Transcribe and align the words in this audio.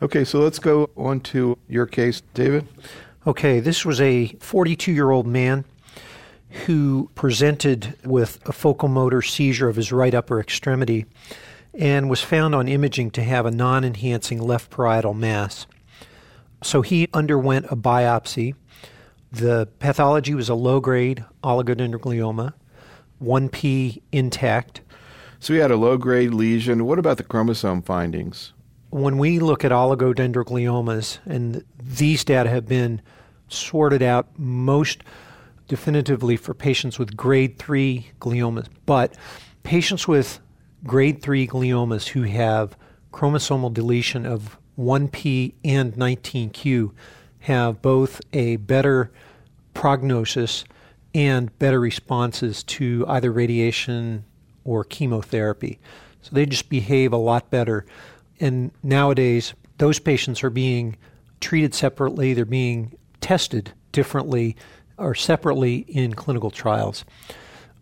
Okay, 0.00 0.22
so 0.24 0.38
let's 0.38 0.60
go 0.60 0.90
on 0.96 1.18
to 1.22 1.58
your 1.66 1.84
case, 1.84 2.22
David. 2.32 2.68
Okay, 3.26 3.58
this 3.58 3.84
was 3.84 4.00
a 4.00 4.28
42 4.38 4.92
year 4.92 5.10
old 5.10 5.26
man 5.26 5.64
who 6.66 7.10
presented 7.16 7.96
with 8.04 8.38
a 8.46 8.52
focal 8.52 8.88
motor 8.88 9.22
seizure 9.22 9.68
of 9.68 9.74
his 9.74 9.90
right 9.90 10.14
upper 10.14 10.38
extremity 10.38 11.04
and 11.74 12.08
was 12.08 12.20
found 12.20 12.54
on 12.54 12.68
imaging 12.68 13.10
to 13.10 13.24
have 13.24 13.44
a 13.44 13.50
non 13.50 13.84
enhancing 13.84 14.40
left 14.40 14.70
parietal 14.70 15.14
mass. 15.14 15.66
So 16.62 16.80
he 16.80 17.08
underwent 17.12 17.66
a 17.68 17.76
biopsy. 17.76 18.54
The 19.32 19.68
pathology 19.80 20.32
was 20.32 20.48
a 20.48 20.54
low 20.54 20.78
grade 20.78 21.24
oligodendroglioma, 21.42 22.52
1P 23.20 24.00
intact. 24.12 24.80
So 25.40 25.54
he 25.54 25.58
had 25.58 25.72
a 25.72 25.76
low 25.76 25.96
grade 25.96 26.34
lesion. 26.34 26.86
What 26.86 27.00
about 27.00 27.16
the 27.16 27.24
chromosome 27.24 27.82
findings? 27.82 28.52
When 28.90 29.18
we 29.18 29.38
look 29.38 29.64
at 29.64 29.72
oligodendrogliomas, 29.72 31.18
and 31.26 31.62
these 31.82 32.24
data 32.24 32.48
have 32.48 32.66
been 32.66 33.02
sorted 33.48 34.02
out 34.02 34.26
most 34.38 35.02
definitively 35.66 36.36
for 36.36 36.54
patients 36.54 36.98
with 36.98 37.16
grade 37.16 37.58
3 37.58 38.10
gliomas, 38.18 38.66
but 38.86 39.14
patients 39.62 40.08
with 40.08 40.40
grade 40.84 41.20
3 41.20 41.46
gliomas 41.46 42.08
who 42.08 42.22
have 42.22 42.76
chromosomal 43.12 43.72
deletion 43.72 44.24
of 44.24 44.56
1p 44.78 45.54
and 45.64 45.92
19q 45.94 46.90
have 47.40 47.82
both 47.82 48.20
a 48.32 48.56
better 48.56 49.10
prognosis 49.74 50.64
and 51.14 51.56
better 51.58 51.80
responses 51.80 52.62
to 52.62 53.04
either 53.08 53.30
radiation 53.30 54.24
or 54.64 54.84
chemotherapy. 54.84 55.78
So 56.22 56.30
they 56.32 56.46
just 56.46 56.68
behave 56.68 57.12
a 57.12 57.16
lot 57.16 57.50
better. 57.50 57.86
And 58.40 58.70
nowadays, 58.82 59.54
those 59.78 59.98
patients 59.98 60.42
are 60.44 60.50
being 60.50 60.96
treated 61.40 61.74
separately, 61.74 62.34
they're 62.34 62.44
being 62.44 62.96
tested 63.20 63.72
differently 63.92 64.56
or 64.96 65.14
separately 65.14 65.78
in 65.88 66.14
clinical 66.14 66.50
trials. 66.50 67.04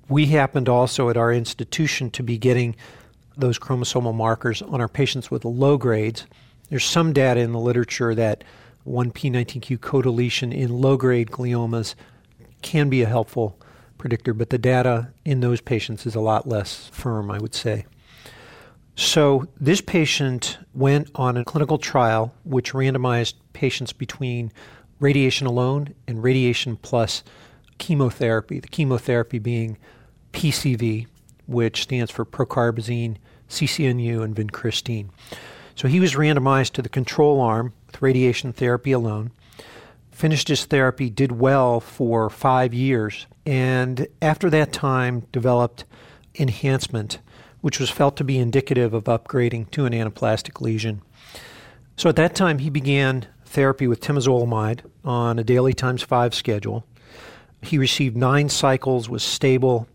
We 0.08 0.26
happened 0.26 0.68
also 0.68 1.08
at 1.08 1.16
our 1.16 1.32
institution 1.32 2.10
to 2.12 2.22
be 2.22 2.38
getting 2.38 2.76
those 3.36 3.58
chromosomal 3.58 4.14
markers 4.14 4.62
on 4.62 4.80
our 4.80 4.88
patients 4.88 5.30
with 5.30 5.44
low 5.44 5.76
grades. 5.76 6.26
There's 6.70 6.84
some 6.84 7.12
data 7.12 7.40
in 7.40 7.52
the 7.52 7.58
literature 7.58 8.14
that 8.14 8.44
1p19q 8.86 9.78
codeletion 9.78 10.54
in 10.54 10.80
low 10.80 10.96
grade 10.96 11.30
gliomas 11.30 11.94
can 12.62 12.88
be 12.88 13.02
a 13.02 13.06
helpful 13.06 13.58
predictor, 13.98 14.32
but 14.32 14.50
the 14.50 14.58
data 14.58 15.12
in 15.24 15.40
those 15.40 15.60
patients 15.60 16.06
is 16.06 16.14
a 16.14 16.20
lot 16.20 16.46
less 16.46 16.88
firm, 16.88 17.30
I 17.30 17.38
would 17.38 17.54
say. 17.54 17.86
So, 18.98 19.46
this 19.60 19.82
patient 19.82 20.56
went 20.72 21.10
on 21.14 21.36
a 21.36 21.44
clinical 21.44 21.76
trial 21.76 22.34
which 22.44 22.72
randomized 22.72 23.34
patients 23.52 23.92
between 23.92 24.50
radiation 25.00 25.46
alone 25.46 25.94
and 26.08 26.22
radiation 26.22 26.76
plus 26.76 27.22
chemotherapy, 27.76 28.58
the 28.58 28.68
chemotherapy 28.68 29.38
being 29.38 29.76
PCV, 30.32 31.06
which 31.46 31.82
stands 31.82 32.10
for 32.10 32.24
procarbazine, 32.24 33.16
CCNU, 33.50 34.22
and 34.22 34.34
vincristine. 34.34 35.10
So 35.74 35.88
he 35.88 36.00
was 36.00 36.14
randomized 36.14 36.72
to 36.72 36.82
the 36.82 36.88
control 36.88 37.38
arm 37.42 37.74
with 37.88 38.00
radiation 38.00 38.54
therapy 38.54 38.92
alone, 38.92 39.30
finished 40.10 40.48
his 40.48 40.64
therapy, 40.64 41.10
did 41.10 41.32
well 41.32 41.80
for 41.80 42.30
five 42.30 42.72
years, 42.72 43.26
and 43.44 44.06
after 44.22 44.48
that 44.48 44.72
time 44.72 45.20
developed 45.32 45.84
enhancement, 46.38 47.18
which 47.66 47.80
was 47.80 47.90
felt 47.90 48.16
to 48.16 48.22
be 48.22 48.38
indicative 48.38 48.94
of 48.94 49.02
upgrading 49.06 49.68
to 49.72 49.86
an 49.86 49.92
anaplastic 49.92 50.60
lesion. 50.60 51.02
So 51.96 52.08
at 52.08 52.14
that 52.14 52.36
time, 52.36 52.60
he 52.60 52.70
began 52.70 53.26
therapy 53.44 53.88
with 53.88 54.00
temozolomide 54.00 54.82
on 55.04 55.40
a 55.40 55.42
daily 55.42 55.72
times 55.72 56.00
five 56.00 56.32
schedule. 56.32 56.84
He 57.62 57.76
received 57.76 58.16
nine 58.16 58.50
cycles, 58.50 59.08
was 59.08 59.24
stable, 59.24 59.88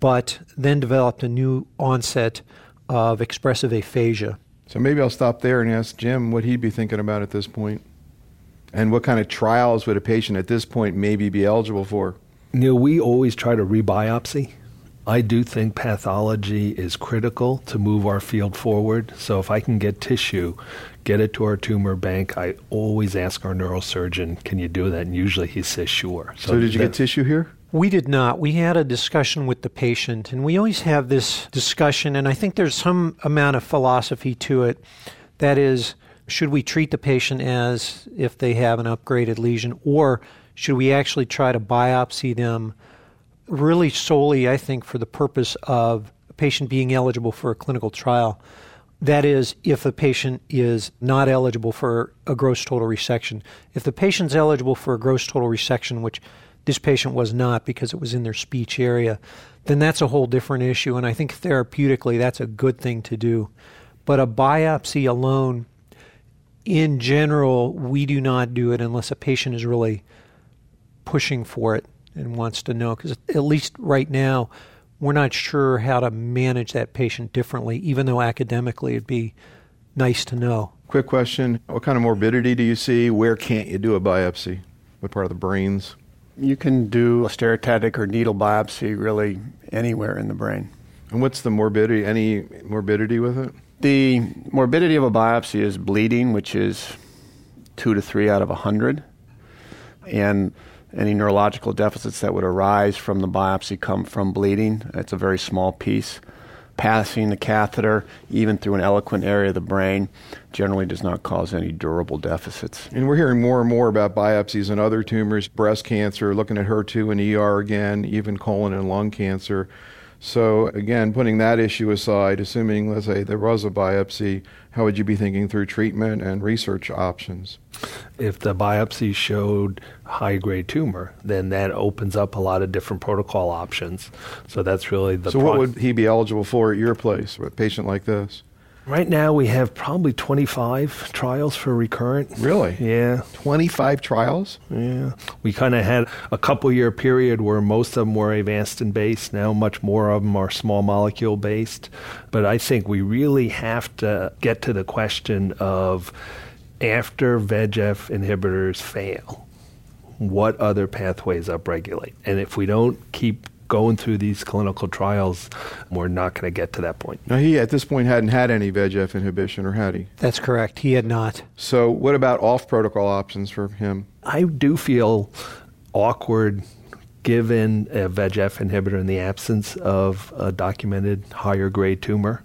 but 0.00 0.40
then 0.56 0.80
developed 0.80 1.22
a 1.22 1.28
new 1.28 1.68
onset 1.78 2.42
of 2.88 3.20
expressive 3.20 3.72
aphasia. 3.72 4.36
So 4.66 4.80
maybe 4.80 5.00
I'll 5.00 5.08
stop 5.08 5.40
there 5.40 5.60
and 5.60 5.70
ask 5.70 5.96
Jim 5.96 6.32
what 6.32 6.42
he'd 6.42 6.60
be 6.60 6.70
thinking 6.70 6.98
about 6.98 7.22
at 7.22 7.30
this 7.30 7.46
point. 7.46 7.80
And 8.72 8.90
what 8.90 9.04
kind 9.04 9.20
of 9.20 9.28
trials 9.28 9.86
would 9.86 9.96
a 9.96 10.00
patient 10.00 10.36
at 10.36 10.48
this 10.48 10.64
point 10.64 10.96
maybe 10.96 11.28
be 11.28 11.44
eligible 11.44 11.84
for? 11.84 12.16
Neil, 12.52 12.76
we 12.76 12.98
always 12.98 13.36
try 13.36 13.54
to 13.54 13.64
rebiopsy. 13.64 14.50
I 15.06 15.20
do 15.20 15.44
think 15.44 15.74
pathology 15.74 16.70
is 16.70 16.96
critical 16.96 17.58
to 17.66 17.78
move 17.78 18.06
our 18.06 18.20
field 18.20 18.56
forward. 18.56 19.12
So 19.16 19.38
if 19.38 19.50
I 19.50 19.60
can 19.60 19.78
get 19.78 20.00
tissue, 20.00 20.56
get 21.04 21.20
it 21.20 21.34
to 21.34 21.44
our 21.44 21.56
tumor 21.56 21.94
bank, 21.94 22.38
I 22.38 22.54
always 22.70 23.14
ask 23.14 23.44
our 23.44 23.54
neurosurgeon, 23.54 24.42
can 24.44 24.58
you 24.58 24.68
do 24.68 24.90
that? 24.90 25.02
And 25.02 25.14
usually 25.14 25.46
he 25.46 25.62
says 25.62 25.90
sure. 25.90 26.34
So, 26.38 26.52
so 26.52 26.60
did 26.60 26.72
you 26.72 26.80
get 26.80 26.94
tissue 26.94 27.24
here? 27.24 27.50
We 27.70 27.90
did 27.90 28.08
not. 28.08 28.38
We 28.38 28.52
had 28.52 28.76
a 28.76 28.84
discussion 28.84 29.46
with 29.46 29.62
the 29.62 29.68
patient, 29.68 30.32
and 30.32 30.44
we 30.44 30.56
always 30.56 30.82
have 30.82 31.08
this 31.08 31.46
discussion, 31.46 32.14
and 32.14 32.28
I 32.28 32.32
think 32.32 32.54
there's 32.54 32.74
some 32.74 33.16
amount 33.24 33.56
of 33.56 33.64
philosophy 33.64 34.34
to 34.36 34.62
it. 34.62 34.78
That 35.38 35.58
is, 35.58 35.96
should 36.28 36.50
we 36.50 36.62
treat 36.62 36.92
the 36.92 36.98
patient 36.98 37.40
as 37.40 38.08
if 38.16 38.38
they 38.38 38.54
have 38.54 38.78
an 38.78 38.86
upgraded 38.86 39.38
lesion, 39.38 39.78
or 39.84 40.20
should 40.54 40.76
we 40.76 40.92
actually 40.92 41.26
try 41.26 41.50
to 41.50 41.58
biopsy 41.58 42.34
them 42.34 42.74
really 43.46 43.90
solely, 43.90 44.48
I 44.48 44.56
think, 44.56 44.84
for 44.84 44.98
the 44.98 45.06
purpose 45.06 45.56
of 45.64 46.12
a 46.28 46.32
patient 46.32 46.70
being 46.70 46.92
eligible 46.92 47.32
for 47.32 47.50
a 47.50 47.54
clinical 47.54 47.90
trial? 47.90 48.40
That 49.00 49.24
is, 49.24 49.54
if 49.64 49.84
a 49.84 49.92
patient 49.92 50.40
is 50.48 50.90
not 51.00 51.28
eligible 51.28 51.72
for 51.72 52.14
a 52.26 52.34
gross 52.34 52.64
total 52.64 52.88
resection. 52.88 53.42
If 53.74 53.82
the 53.82 53.92
patient's 53.92 54.34
eligible 54.34 54.74
for 54.74 54.94
a 54.94 54.98
gross 54.98 55.26
total 55.26 55.48
resection, 55.48 56.00
which 56.00 56.22
this 56.64 56.78
patient 56.78 57.14
was 57.14 57.34
not 57.34 57.66
because 57.66 57.92
it 57.92 58.00
was 58.00 58.14
in 58.14 58.22
their 58.22 58.32
speech 58.32 58.80
area, 58.80 59.18
then 59.64 59.78
that's 59.78 60.00
a 60.00 60.06
whole 60.06 60.26
different 60.26 60.64
issue. 60.64 60.96
And 60.96 61.06
I 61.06 61.12
think 61.12 61.38
therapeutically, 61.38 62.18
that's 62.18 62.40
a 62.40 62.46
good 62.46 62.78
thing 62.78 63.02
to 63.02 63.16
do. 63.16 63.50
But 64.06 64.20
a 64.20 64.26
biopsy 64.26 65.08
alone, 65.08 65.66
in 66.64 66.98
general, 66.98 67.74
we 67.74 68.06
do 68.06 68.20
not 68.20 68.54
do 68.54 68.72
it 68.72 68.80
unless 68.80 69.10
a 69.10 69.16
patient 69.16 69.54
is 69.54 69.66
really 69.66 70.02
pushing 71.04 71.44
for 71.44 71.76
it 71.76 71.84
and 72.14 72.36
wants 72.36 72.62
to 72.64 72.74
know. 72.74 72.94
Because 72.96 73.16
at 73.28 73.42
least 73.42 73.74
right 73.78 74.08
now, 74.08 74.50
we're 75.00 75.12
not 75.12 75.32
sure 75.32 75.78
how 75.78 76.00
to 76.00 76.10
manage 76.10 76.72
that 76.72 76.92
patient 76.92 77.32
differently, 77.32 77.78
even 77.78 78.06
though 78.06 78.20
academically 78.20 78.92
it'd 78.92 79.06
be 79.06 79.34
nice 79.96 80.24
to 80.26 80.36
know. 80.36 80.72
Quick 80.88 81.06
question 81.06 81.60
What 81.66 81.82
kind 81.82 81.96
of 81.96 82.02
morbidity 82.02 82.54
do 82.54 82.62
you 82.62 82.76
see? 82.76 83.10
Where 83.10 83.36
can't 83.36 83.68
you 83.68 83.78
do 83.78 83.94
a 83.94 84.00
biopsy? 84.00 84.60
What 85.00 85.12
part 85.12 85.26
of 85.26 85.30
the 85.30 85.34
brains? 85.34 85.96
You 86.36 86.56
can 86.56 86.88
do 86.88 87.24
a 87.24 87.28
stereotactic 87.28 87.96
or 87.98 88.06
needle 88.06 88.34
biopsy 88.34 88.98
really 88.98 89.38
anywhere 89.72 90.18
in 90.18 90.28
the 90.28 90.34
brain. 90.34 90.70
And 91.10 91.20
what's 91.20 91.42
the 91.42 91.50
morbidity? 91.50 92.04
Any 92.04 92.44
morbidity 92.64 93.20
with 93.20 93.38
it? 93.38 93.52
The 93.80 94.20
morbidity 94.50 94.96
of 94.96 95.04
a 95.04 95.10
biopsy 95.10 95.60
is 95.60 95.78
bleeding, 95.78 96.32
which 96.32 96.54
is 96.54 96.96
two 97.76 97.94
to 97.94 98.02
three 98.02 98.28
out 98.28 98.42
of 98.42 98.50
a 98.50 98.54
hundred. 98.54 99.04
And 100.06 100.52
any 100.96 101.14
neurological 101.14 101.72
deficits 101.72 102.20
that 102.20 102.34
would 102.34 102.44
arise 102.44 102.96
from 102.96 103.20
the 103.20 103.28
biopsy 103.28 103.80
come 103.80 104.04
from 104.04 104.32
bleeding. 104.32 104.82
It's 104.94 105.12
a 105.12 105.16
very 105.16 105.38
small 105.38 105.72
piece 105.72 106.20
passing 106.76 107.30
the 107.30 107.36
catheter, 107.36 108.04
even 108.30 108.58
through 108.58 108.74
an 108.74 108.80
eloquent 108.80 109.24
area 109.24 109.48
of 109.48 109.54
the 109.54 109.60
brain, 109.60 110.08
generally 110.52 110.86
does 110.86 111.02
not 111.02 111.22
cause 111.22 111.54
any 111.54 111.72
durable 111.72 112.18
deficits. 112.18 112.88
And 112.92 113.06
we're 113.06 113.16
hearing 113.16 113.40
more 113.40 113.60
and 113.60 113.70
more 113.70 113.88
about 113.88 114.14
biopsies 114.14 114.70
and 114.70 114.80
other 114.80 115.02
tumors, 115.02 115.48
breast 115.48 115.84
cancer, 115.84 116.34
looking 116.34 116.58
at 116.58 116.66
HER2 116.66 117.12
and 117.12 117.20
ER 117.20 117.58
again, 117.58 118.04
even 118.04 118.38
colon 118.38 118.72
and 118.72 118.88
lung 118.88 119.10
cancer. 119.10 119.68
So, 120.24 120.68
again, 120.68 121.12
putting 121.12 121.36
that 121.36 121.58
issue 121.58 121.90
aside, 121.90 122.40
assuming, 122.40 122.90
let's 122.90 123.04
say, 123.04 123.24
there 123.24 123.38
was 123.38 123.62
a 123.62 123.68
biopsy, 123.68 124.42
how 124.70 124.84
would 124.84 124.96
you 124.96 125.04
be 125.04 125.16
thinking 125.16 125.48
through 125.48 125.66
treatment 125.66 126.22
and 126.22 126.42
research 126.42 126.90
options? 126.90 127.58
If 128.16 128.38
the 128.38 128.54
biopsy 128.54 129.14
showed 129.14 129.82
high 130.04 130.38
grade 130.38 130.66
tumor, 130.66 131.12
then 131.22 131.50
that 131.50 131.72
opens 131.72 132.16
up 132.16 132.36
a 132.36 132.40
lot 132.40 132.62
of 132.62 132.72
different 132.72 133.02
protocol 133.02 133.50
options. 133.50 134.10
So, 134.48 134.62
that's 134.62 134.90
really 134.90 135.16
the. 135.16 135.30
So, 135.30 135.40
what 135.40 135.58
would 135.58 135.76
he 135.76 135.92
be 135.92 136.06
eligible 136.06 136.44
for 136.44 136.72
at 136.72 136.78
your 136.78 136.94
place 136.94 137.38
with 137.38 137.52
a 137.52 137.56
patient 137.56 137.86
like 137.86 138.06
this? 138.06 138.42
Right 138.86 139.08
now, 139.08 139.32
we 139.32 139.46
have 139.46 139.72
probably 139.72 140.12
25 140.12 141.10
trials 141.12 141.56
for 141.56 141.74
recurrent. 141.74 142.30
Really? 142.38 142.76
Yeah. 142.78 143.22
25 143.32 144.02
trials? 144.02 144.58
Yeah. 144.68 145.12
We 145.42 145.54
kind 145.54 145.74
of 145.74 145.84
had 145.84 146.06
a 146.30 146.36
couple 146.36 146.70
year 146.70 146.92
period 146.92 147.40
where 147.40 147.62
most 147.62 147.96
of 147.96 148.06
them 148.06 148.14
were 148.14 148.30
Avastin 148.30 148.92
based. 148.92 149.32
Now, 149.32 149.54
much 149.54 149.82
more 149.82 150.10
of 150.10 150.22
them 150.22 150.36
are 150.36 150.50
small 150.50 150.82
molecule 150.82 151.38
based. 151.38 151.88
But 152.30 152.44
I 152.44 152.58
think 152.58 152.86
we 152.86 153.00
really 153.00 153.48
have 153.48 153.94
to 153.98 154.34
get 154.42 154.60
to 154.62 154.74
the 154.74 154.84
question 154.84 155.52
of 155.58 156.12
after 156.82 157.40
VEGF 157.40 158.10
inhibitors 158.10 158.82
fail, 158.82 159.46
what 160.18 160.56
other 160.60 160.86
pathways 160.86 161.48
upregulate? 161.48 162.12
And 162.26 162.38
if 162.38 162.58
we 162.58 162.66
don't 162.66 163.00
keep 163.12 163.46
going 163.68 163.96
through 163.96 164.18
these 164.18 164.44
clinical 164.44 164.88
trials, 164.88 165.50
we're 165.90 166.08
not 166.08 166.34
going 166.34 166.44
to 166.44 166.50
get 166.50 166.72
to 166.74 166.80
that 166.82 166.98
point. 166.98 167.20
Now, 167.26 167.38
he 167.38 167.58
at 167.58 167.70
this 167.70 167.84
point 167.84 168.06
hadn't 168.06 168.28
had 168.28 168.50
any 168.50 168.70
VEGF 168.70 169.14
inhibition, 169.14 169.66
or 169.66 169.72
had 169.72 169.94
he? 169.94 170.06
That's 170.18 170.38
correct. 170.38 170.80
He 170.80 170.92
had 170.92 171.06
not. 171.06 171.42
So, 171.56 171.90
what 171.90 172.14
about 172.14 172.40
off 172.40 172.68
protocol 172.68 173.06
options 173.06 173.50
for 173.50 173.68
him? 173.68 174.06
I 174.22 174.42
do 174.42 174.76
feel 174.76 175.30
awkward 175.92 176.62
given 177.22 177.88
a 177.90 178.08
VEGF 178.08 178.58
inhibitor 178.58 179.00
in 179.00 179.06
the 179.06 179.18
absence 179.18 179.76
of 179.76 180.32
a 180.36 180.52
documented 180.52 181.24
higher 181.32 181.70
grade 181.70 182.02
tumor. 182.02 182.43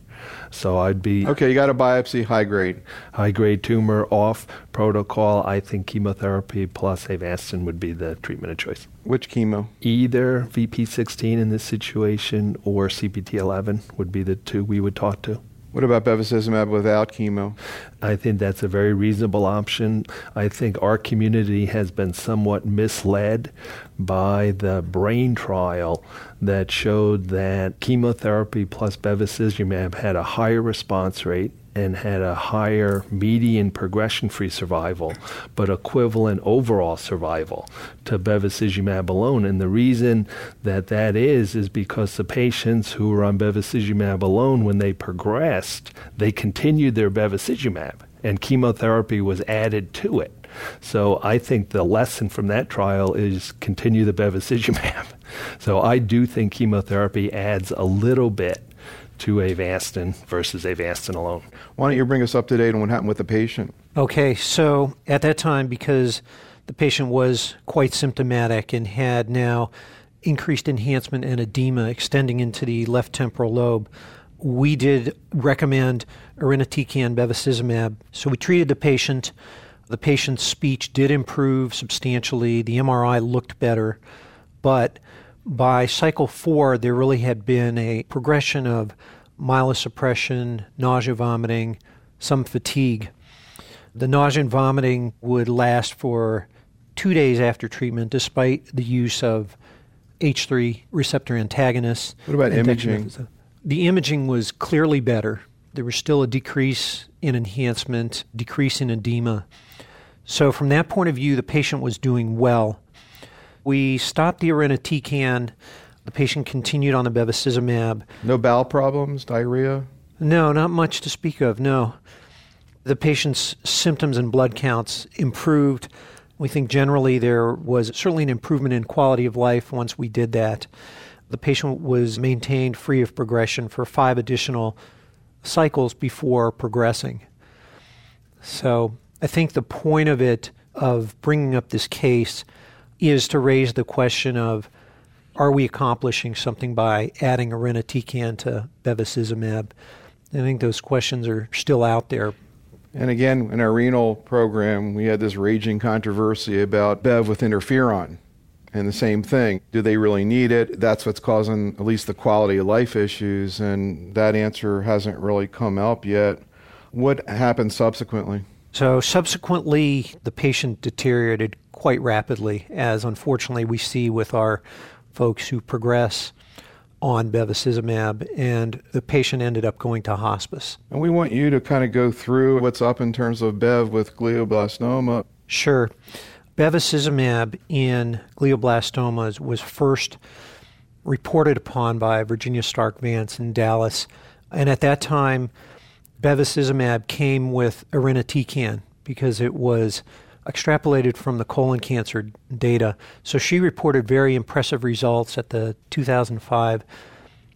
So 0.52 0.78
I'd 0.78 1.02
be 1.02 1.28
okay. 1.28 1.50
You 1.50 1.56
got 1.56 1.70
a 1.70 1.74
biopsy, 1.74 2.26
high 2.26 2.44
grade, 2.44 2.82
high 3.14 3.32
grade 3.32 3.64
tumor 3.64 4.06
off 4.10 4.48
protocol. 4.72 5.44
I 5.46 5.60
think 5.60 5.88
chemotherapy 5.88 6.66
plus 6.66 7.08
Avastin 7.08 7.64
would 7.66 7.80
be 7.80 7.94
the 7.94 8.16
treatment 8.16 8.52
of 8.52 8.58
choice. 8.58 8.88
Which 9.04 9.30
chemo? 9.30 9.68
Either 9.82 10.48
VP16 10.52 11.34
in 11.34 11.50
this 11.50 11.64
situation 11.64 12.56
or 12.64 12.88
CPT11 12.88 13.98
would 13.98 14.12
be 14.12 14.24
the 14.24 14.36
two 14.36 14.64
we 14.64 14.80
would 14.80 14.96
talk 14.96 15.22
to. 15.24 15.42
What 15.72 15.84
about 15.84 16.04
bevacizumab 16.04 16.70
without 16.70 17.12
chemo? 17.12 17.56
I 18.02 18.16
think 18.16 18.40
that's 18.40 18.64
a 18.64 18.68
very 18.68 18.92
reasonable 18.92 19.46
option. 19.46 20.06
I 20.36 20.48
think 20.48 20.82
our 20.82 20.98
community 20.98 21.68
has 21.68 21.92
been 21.92 22.14
somewhat 22.14 22.66
misled 22.66 23.52
by 24.00 24.52
the 24.58 24.82
brain 24.82 25.36
trial 25.36 26.04
that 26.42 26.72
showed 26.72 27.26
that 27.26 27.80
chemotherapy 27.82 28.66
plus 28.66 28.98
bevacizumab 28.98 29.94
had 29.96 30.16
a 30.16 30.24
higher 30.24 30.62
response 30.62 31.24
rate 31.24 31.52
and 31.80 31.98
had 31.98 32.22
a 32.22 32.36
higher 32.36 33.04
median 33.10 33.72
progression 33.72 34.30
free 34.30 34.50
survival, 34.50 35.14
but 35.56 35.70
equivalent 35.70 36.42
overall 36.44 36.98
survival 36.98 37.68
to 38.06 38.20
bevacizumab 38.20 39.10
alone. 39.10 39.46
And 39.46 39.60
the 39.60 39.68
reason 39.68 40.28
that 40.64 40.88
that 40.88 41.16
is, 41.16 41.56
is 41.56 41.70
because 41.70 42.18
the 42.18 42.24
patients 42.24 42.94
who 42.94 43.10
were 43.10 43.24
on 43.24 43.38
bevacizumab 43.38 44.22
alone, 44.22 44.64
when 44.64 44.78
they 44.78 44.94
progressed, 44.94 45.94
they 46.18 46.32
continued 46.32 46.96
their 46.96 47.12
bevacizumab, 47.12 48.02
and 48.24 48.42
chemotherapy 48.42 49.22
was 49.22 49.42
added 49.42 49.94
to 49.96 50.20
it. 50.20 50.34
So 50.82 51.20
I 51.24 51.38
think 51.38 51.70
the 51.70 51.84
lesson 51.84 52.30
from 52.30 52.48
that 52.48 52.70
trial 52.70 53.14
is 53.14 53.52
continue 53.54 54.06
the 54.06 54.14
bevacizumab. 54.14 55.08
So 55.60 55.80
I 55.80 56.00
do 56.00 56.26
think 56.26 56.54
chemotherapy 56.54 57.32
adds 57.32 57.70
a 57.78 57.84
little 57.84 58.32
bit 58.32 58.64
to 59.20 59.36
Avastin 59.36 60.16
versus 60.26 60.64
Avastin 60.64 61.16
alone. 61.16 61.44
Why 61.76 61.90
don't 61.90 61.98
you 61.98 62.06
bring 62.06 62.22
us 62.22 62.36
up 62.36 62.48
to 62.48 62.58
date 62.58 62.74
on 62.74 62.82
what 62.82 62.90
happened 62.90 63.08
with 63.08 63.18
the 63.18 63.24
patient? 63.24 63.74
Okay, 63.96 64.36
so 64.36 64.96
at 65.08 65.22
that 65.22 65.38
time, 65.38 65.68
because 65.68 66.22
the 66.68 66.74
patient 66.74 67.10
was 67.10 67.56
quite 67.66 67.94
symptomatic 67.94 68.74
and 68.74 68.88
had 68.88 69.30
now 69.30 69.72
increased 70.22 70.68
enhancement 70.68 71.26
and 71.26 71.40
edema 71.40 71.90
extending 71.90 72.40
into 72.40 72.66
the 72.66 72.86
left 72.86 73.14
temporal 73.14 73.54
lobe, 73.54 73.90
we 74.38 74.76
did 74.76 75.18
recommend 75.34 76.06
irinotecan 76.38 77.16
bevacizumab. 77.16 77.96
So 78.12 78.30
we 78.30 78.38
treated 78.38 78.68
the 78.68 78.76
patient. 78.76 79.32
The 79.88 79.98
patient's 79.98 80.44
speech 80.44 80.94
did 80.94 81.12
improve 81.12 81.74
substantially. 81.74 82.62
The 82.62 82.78
MRI 82.78 83.20
looked 83.26 83.60
better, 83.60 84.00
but 84.62 85.00
by 85.50 85.88
cycle 85.88 86.28
four, 86.28 86.78
there 86.78 86.94
really 86.94 87.18
had 87.18 87.46
been 87.46 87.78
a 87.78 88.04
progression 88.04 88.68
of 88.68 88.96
myelosuppression, 89.42 90.66
nausea, 90.78 91.16
vomiting, 91.16 91.78
some 92.20 92.44
fatigue. 92.44 93.10
The 93.96 94.08
nausea 94.08 94.42
and 94.42 94.50
vomiting 94.50 95.14
would 95.22 95.50
last 95.50 95.96
for 95.96 96.48
two 96.96 97.14
days 97.14 97.40
after 97.40 97.68
treatment, 97.68 98.12
despite 98.12 98.66
the 98.74 98.84
use 98.84 99.24
of 99.24 99.58
H3 100.22 100.84
receptor 100.92 101.36
antagonists. 101.36 102.16
What 102.26 102.36
about 102.36 102.54
imaging? 102.54 103.12
The 103.66 103.88
imaging 103.88 104.28
was 104.28 104.52
clearly 104.52 105.00
better. 105.00 105.42
There 105.74 105.86
was 105.86 105.96
still 105.96 106.22
a 106.22 106.28
decrease 106.28 107.06
in 107.22 107.36
enhancement, 107.36 108.24
decrease 108.36 108.82
in 108.82 108.90
edema. 108.90 109.46
So, 110.26 110.52
from 110.52 110.70
that 110.70 110.90
point 110.90 111.10
of 111.10 111.16
view, 111.16 111.36
the 111.36 111.44
patient 111.44 111.82
was 111.82 111.98
doing 111.98 112.38
well. 112.38 112.80
We 113.64 113.98
stopped 113.98 114.40
the 114.40 114.50
irinotecan. 114.50 115.52
The 116.06 116.12
patient 116.12 116.46
continued 116.46 116.96
on 116.96 117.06
the 117.06 117.12
bevacizumab. 117.12 118.04
No 118.24 118.38
bowel 118.38 118.66
problems, 118.66 119.26
diarrhea? 119.26 119.86
No, 120.20 120.52
not 120.52 120.70
much 120.70 121.02
to 121.02 121.10
speak 121.10 121.42
of, 121.42 121.60
no. 121.60 121.94
The 122.84 122.96
patient's 122.96 123.56
symptoms 123.64 124.18
and 124.18 124.32
blood 124.32 124.56
counts 124.56 125.06
improved. 125.16 125.90
We 126.38 126.48
think 126.48 126.70
generally 126.70 127.20
there 127.20 127.54
was 127.54 127.96
certainly 127.96 128.24
an 128.24 128.30
improvement 128.30 128.74
in 128.74 128.86
quality 128.86 129.26
of 129.26 129.36
life 129.36 129.72
once 129.72 129.98
we 129.98 130.10
did 130.10 130.32
that. 130.32 130.68
The 131.30 131.38
patient 131.38 131.82
was 131.82 132.18
maintained 132.18 132.76
free 132.76 133.02
of 133.02 133.14
progression 133.14 133.68
for 133.68 133.86
five 133.86 134.18
additional 134.18 134.78
cycles 135.44 135.94
before 135.94 136.52
progressing. 136.52 137.22
So 138.42 138.98
I 139.22 139.28
think 139.28 139.54
the 139.54 139.62
point 139.62 140.10
of 140.10 140.22
it, 140.22 140.52
of 140.74 141.20
bringing 141.22 141.56
up 141.56 141.70
this 141.70 141.88
case, 141.88 142.46
is 143.00 143.28
to 143.30 143.40
raise 143.40 143.74
the 143.74 143.84
question 143.84 144.38
of 144.38 144.70
are 145.36 145.52
we 145.52 145.66
accomplishing 145.66 146.36
something 146.36 146.76
by 146.76 147.12
adding 147.22 147.52
irinotecan 147.52 148.38
to 148.40 148.68
bevacizumab? 148.84 149.72
I 150.34 150.38
think 150.38 150.60
those 150.60 150.82
questions 150.82 151.28
are 151.28 151.50
still 151.54 151.84
out 151.84 152.10
there. 152.10 152.34
And 152.94 153.10
again, 153.10 153.50
in 153.52 153.60
our 153.62 153.72
renal 153.72 154.16
program, 154.16 154.94
we 154.94 155.06
had 155.06 155.20
this 155.20 155.36
raging 155.36 155.80
controversy 155.80 156.62
about 156.62 157.04
Bev 157.04 157.28
with 157.28 157.42
interferon. 157.42 158.18
And 158.74 158.88
the 158.88 158.94
same 158.94 159.24
thing. 159.24 159.62
Do 159.72 159.82
they 159.82 159.98
really 159.98 160.26
need 160.26 160.52
it? 160.52 160.80
That's 160.80 161.06
what's 161.06 161.20
causing 161.20 161.70
at 161.80 161.86
least 161.86 162.06
the 162.06 162.14
quality 162.14 162.58
of 162.58 162.68
life 162.68 162.96
issues. 162.96 163.60
And 163.60 164.14
that 164.14 164.36
answer 164.36 164.84
hasn't 164.84 165.18
really 165.18 165.48
come 165.48 165.78
up 165.78 166.06
yet. 166.06 166.40
What 166.92 167.28
happened 167.28 167.74
subsequently? 167.74 168.44
So, 168.72 169.00
subsequently, 169.00 170.14
the 170.24 170.32
patient 170.32 170.82
deteriorated 170.82 171.56
quite 171.72 172.02
rapidly, 172.02 172.68
as 172.70 173.04
unfortunately 173.04 173.66
we 173.66 173.78
see 173.78 174.10
with 174.10 174.34
our 174.34 174.62
folks 175.12 175.48
who 175.48 175.60
progress 175.60 176.34
on 177.02 177.32
bevacizumab, 177.32 178.28
and 178.38 178.82
the 178.92 179.02
patient 179.02 179.42
ended 179.42 179.66
up 179.66 179.78
going 179.80 180.04
to 180.04 180.16
hospice. 180.16 180.78
And 180.92 181.00
we 181.00 181.10
want 181.10 181.32
you 181.32 181.50
to 181.50 181.62
kind 181.62 181.84
of 181.84 181.92
go 181.92 182.12
through 182.12 182.62
what's 182.62 182.82
up 182.82 183.00
in 183.02 183.14
terms 183.14 183.42
of 183.42 183.58
Bev 183.58 183.90
with 183.90 184.16
glioblastoma. 184.16 185.26
Sure. 185.48 185.90
Bevacizumab 186.58 187.58
in 187.70 188.20
glioblastomas 188.38 189.40
was 189.40 189.62
first 189.62 190.18
reported 191.06 191.56
upon 191.58 191.98
by 191.98 192.24
Virginia 192.24 192.62
Stark 192.62 193.00
Vance 193.00 193.40
in 193.40 193.54
Dallas. 193.54 194.08
And 194.52 194.70
at 194.70 194.82
that 194.82 195.00
time, 195.00 195.52
bevacizumab 196.22 197.08
came 197.08 197.52
with 197.52 197.86
irinotecan 197.92 198.82
because 199.04 199.42
it 199.42 199.54
was 199.54 200.04
extrapolated 200.46 201.16
from 201.16 201.38
the 201.38 201.46
colon 201.46 201.80
cancer 201.80 202.32
data. 202.56 202.96
So 203.24 203.38
she 203.38 203.60
reported 203.60 204.08
very 204.08 204.36
impressive 204.36 204.84
results 204.84 205.38
at 205.38 205.50
the 205.50 205.76
2005 205.90 206.84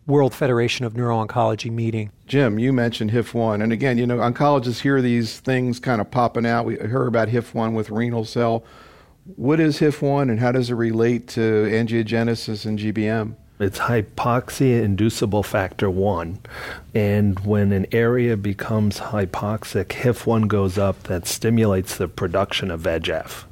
World 0.05 0.33
Federation 0.33 0.85
of 0.85 0.97
Neuro-Oncology 0.97 1.71
meeting. 1.71 2.11
Jim, 2.27 2.59
you 2.59 2.73
mentioned 2.73 3.11
HIF1. 3.11 3.63
And 3.63 3.71
again, 3.71 3.97
you 3.97 4.05
know, 4.05 4.17
oncologists 4.17 4.81
hear 4.81 5.01
these 5.01 5.39
things 5.39 5.79
kind 5.79 6.01
of 6.01 6.11
popping 6.11 6.45
out. 6.45 6.65
We 6.65 6.75
heard 6.75 7.07
about 7.07 7.29
HIF1 7.29 7.73
with 7.73 7.89
renal 7.89 8.25
cell. 8.25 8.65
What 9.37 9.61
is 9.61 9.79
HIF1 9.79 10.23
and 10.23 10.39
how 10.39 10.51
does 10.51 10.69
it 10.69 10.75
relate 10.75 11.29
to 11.29 11.39
angiogenesis 11.39 12.65
and 12.65 12.77
GBM? 12.77 13.35
It's 13.59 13.79
hypoxia 13.79 14.81
inducible 14.81 15.43
factor 15.43 15.89
1. 15.89 16.39
And 16.95 17.39
when 17.41 17.71
an 17.71 17.85
area 17.91 18.35
becomes 18.35 18.99
hypoxic, 18.99 19.85
HIF1 19.85 20.47
goes 20.47 20.77
up 20.77 21.03
that 21.03 21.27
stimulates 21.27 21.97
the 21.97 22.07
production 22.07 22.71
of 22.71 22.81
VEGF. 22.81 23.43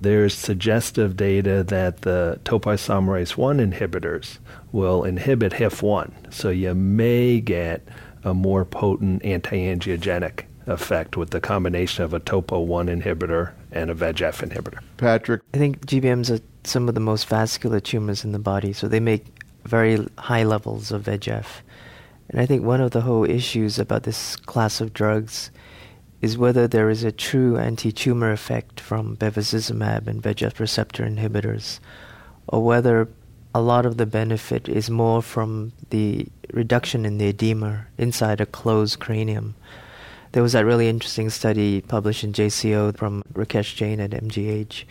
There's 0.00 0.34
suggestive 0.34 1.16
data 1.16 1.62
that 1.64 2.02
the 2.02 2.40
topoisomerase 2.44 3.36
1 3.36 3.58
inhibitors 3.58 4.38
will 4.72 5.04
inhibit 5.04 5.52
HIF1. 5.52 6.32
So 6.32 6.50
you 6.50 6.74
may 6.74 7.40
get 7.40 7.86
a 8.24 8.32
more 8.32 8.64
potent 8.64 9.24
anti 9.24 9.66
angiogenic 9.66 10.44
effect 10.66 11.16
with 11.16 11.30
the 11.30 11.40
combination 11.40 12.04
of 12.04 12.14
a 12.14 12.20
topo 12.20 12.60
1 12.60 12.86
inhibitor 12.86 13.52
and 13.72 13.90
a 13.90 13.94
VEGF 13.94 14.48
inhibitor. 14.48 14.80
Patrick? 14.96 15.42
I 15.52 15.58
think 15.58 15.84
GBMs 15.86 16.30
are 16.30 16.42
some 16.64 16.88
of 16.88 16.94
the 16.94 17.00
most 17.00 17.28
vascular 17.28 17.80
tumors 17.80 18.24
in 18.24 18.32
the 18.32 18.38
body, 18.38 18.72
so 18.72 18.86
they 18.86 19.00
make 19.00 19.26
very 19.64 20.06
high 20.18 20.44
levels 20.44 20.92
of 20.92 21.04
VEGF. 21.04 21.46
And 22.28 22.40
I 22.40 22.46
think 22.46 22.64
one 22.64 22.80
of 22.80 22.92
the 22.92 23.00
whole 23.00 23.28
issues 23.28 23.78
about 23.78 24.04
this 24.04 24.36
class 24.36 24.80
of 24.80 24.92
drugs 24.92 25.50
is 26.20 26.38
whether 26.38 26.68
there 26.68 26.90
is 26.90 27.02
a 27.02 27.12
true 27.12 27.56
anti 27.56 27.90
tumor 27.90 28.30
effect 28.30 28.78
from 28.78 29.16
bevacizumab 29.16 30.06
and 30.06 30.22
VEGF 30.22 30.58
receptor 30.58 31.04
inhibitors, 31.04 31.80
or 32.46 32.62
whether 32.62 33.08
a 33.54 33.60
lot 33.60 33.86
of 33.86 33.96
the 33.96 34.06
benefit 34.06 34.68
is 34.68 34.90
more 34.90 35.22
from 35.22 35.72
the 35.90 36.28
reduction 36.52 37.04
in 37.04 37.18
the 37.18 37.28
edema 37.28 37.86
inside 37.98 38.40
a 38.40 38.46
closed 38.46 39.00
cranium. 39.00 39.54
There 40.32 40.42
was 40.42 40.52
that 40.52 40.64
really 40.64 40.88
interesting 40.88 41.30
study 41.30 41.80
published 41.80 42.22
in 42.22 42.32
JCO 42.32 42.96
from 42.96 43.24
Rakesh 43.32 43.74
Jain 43.74 43.98
at 43.98 44.10
MGH 44.10 44.84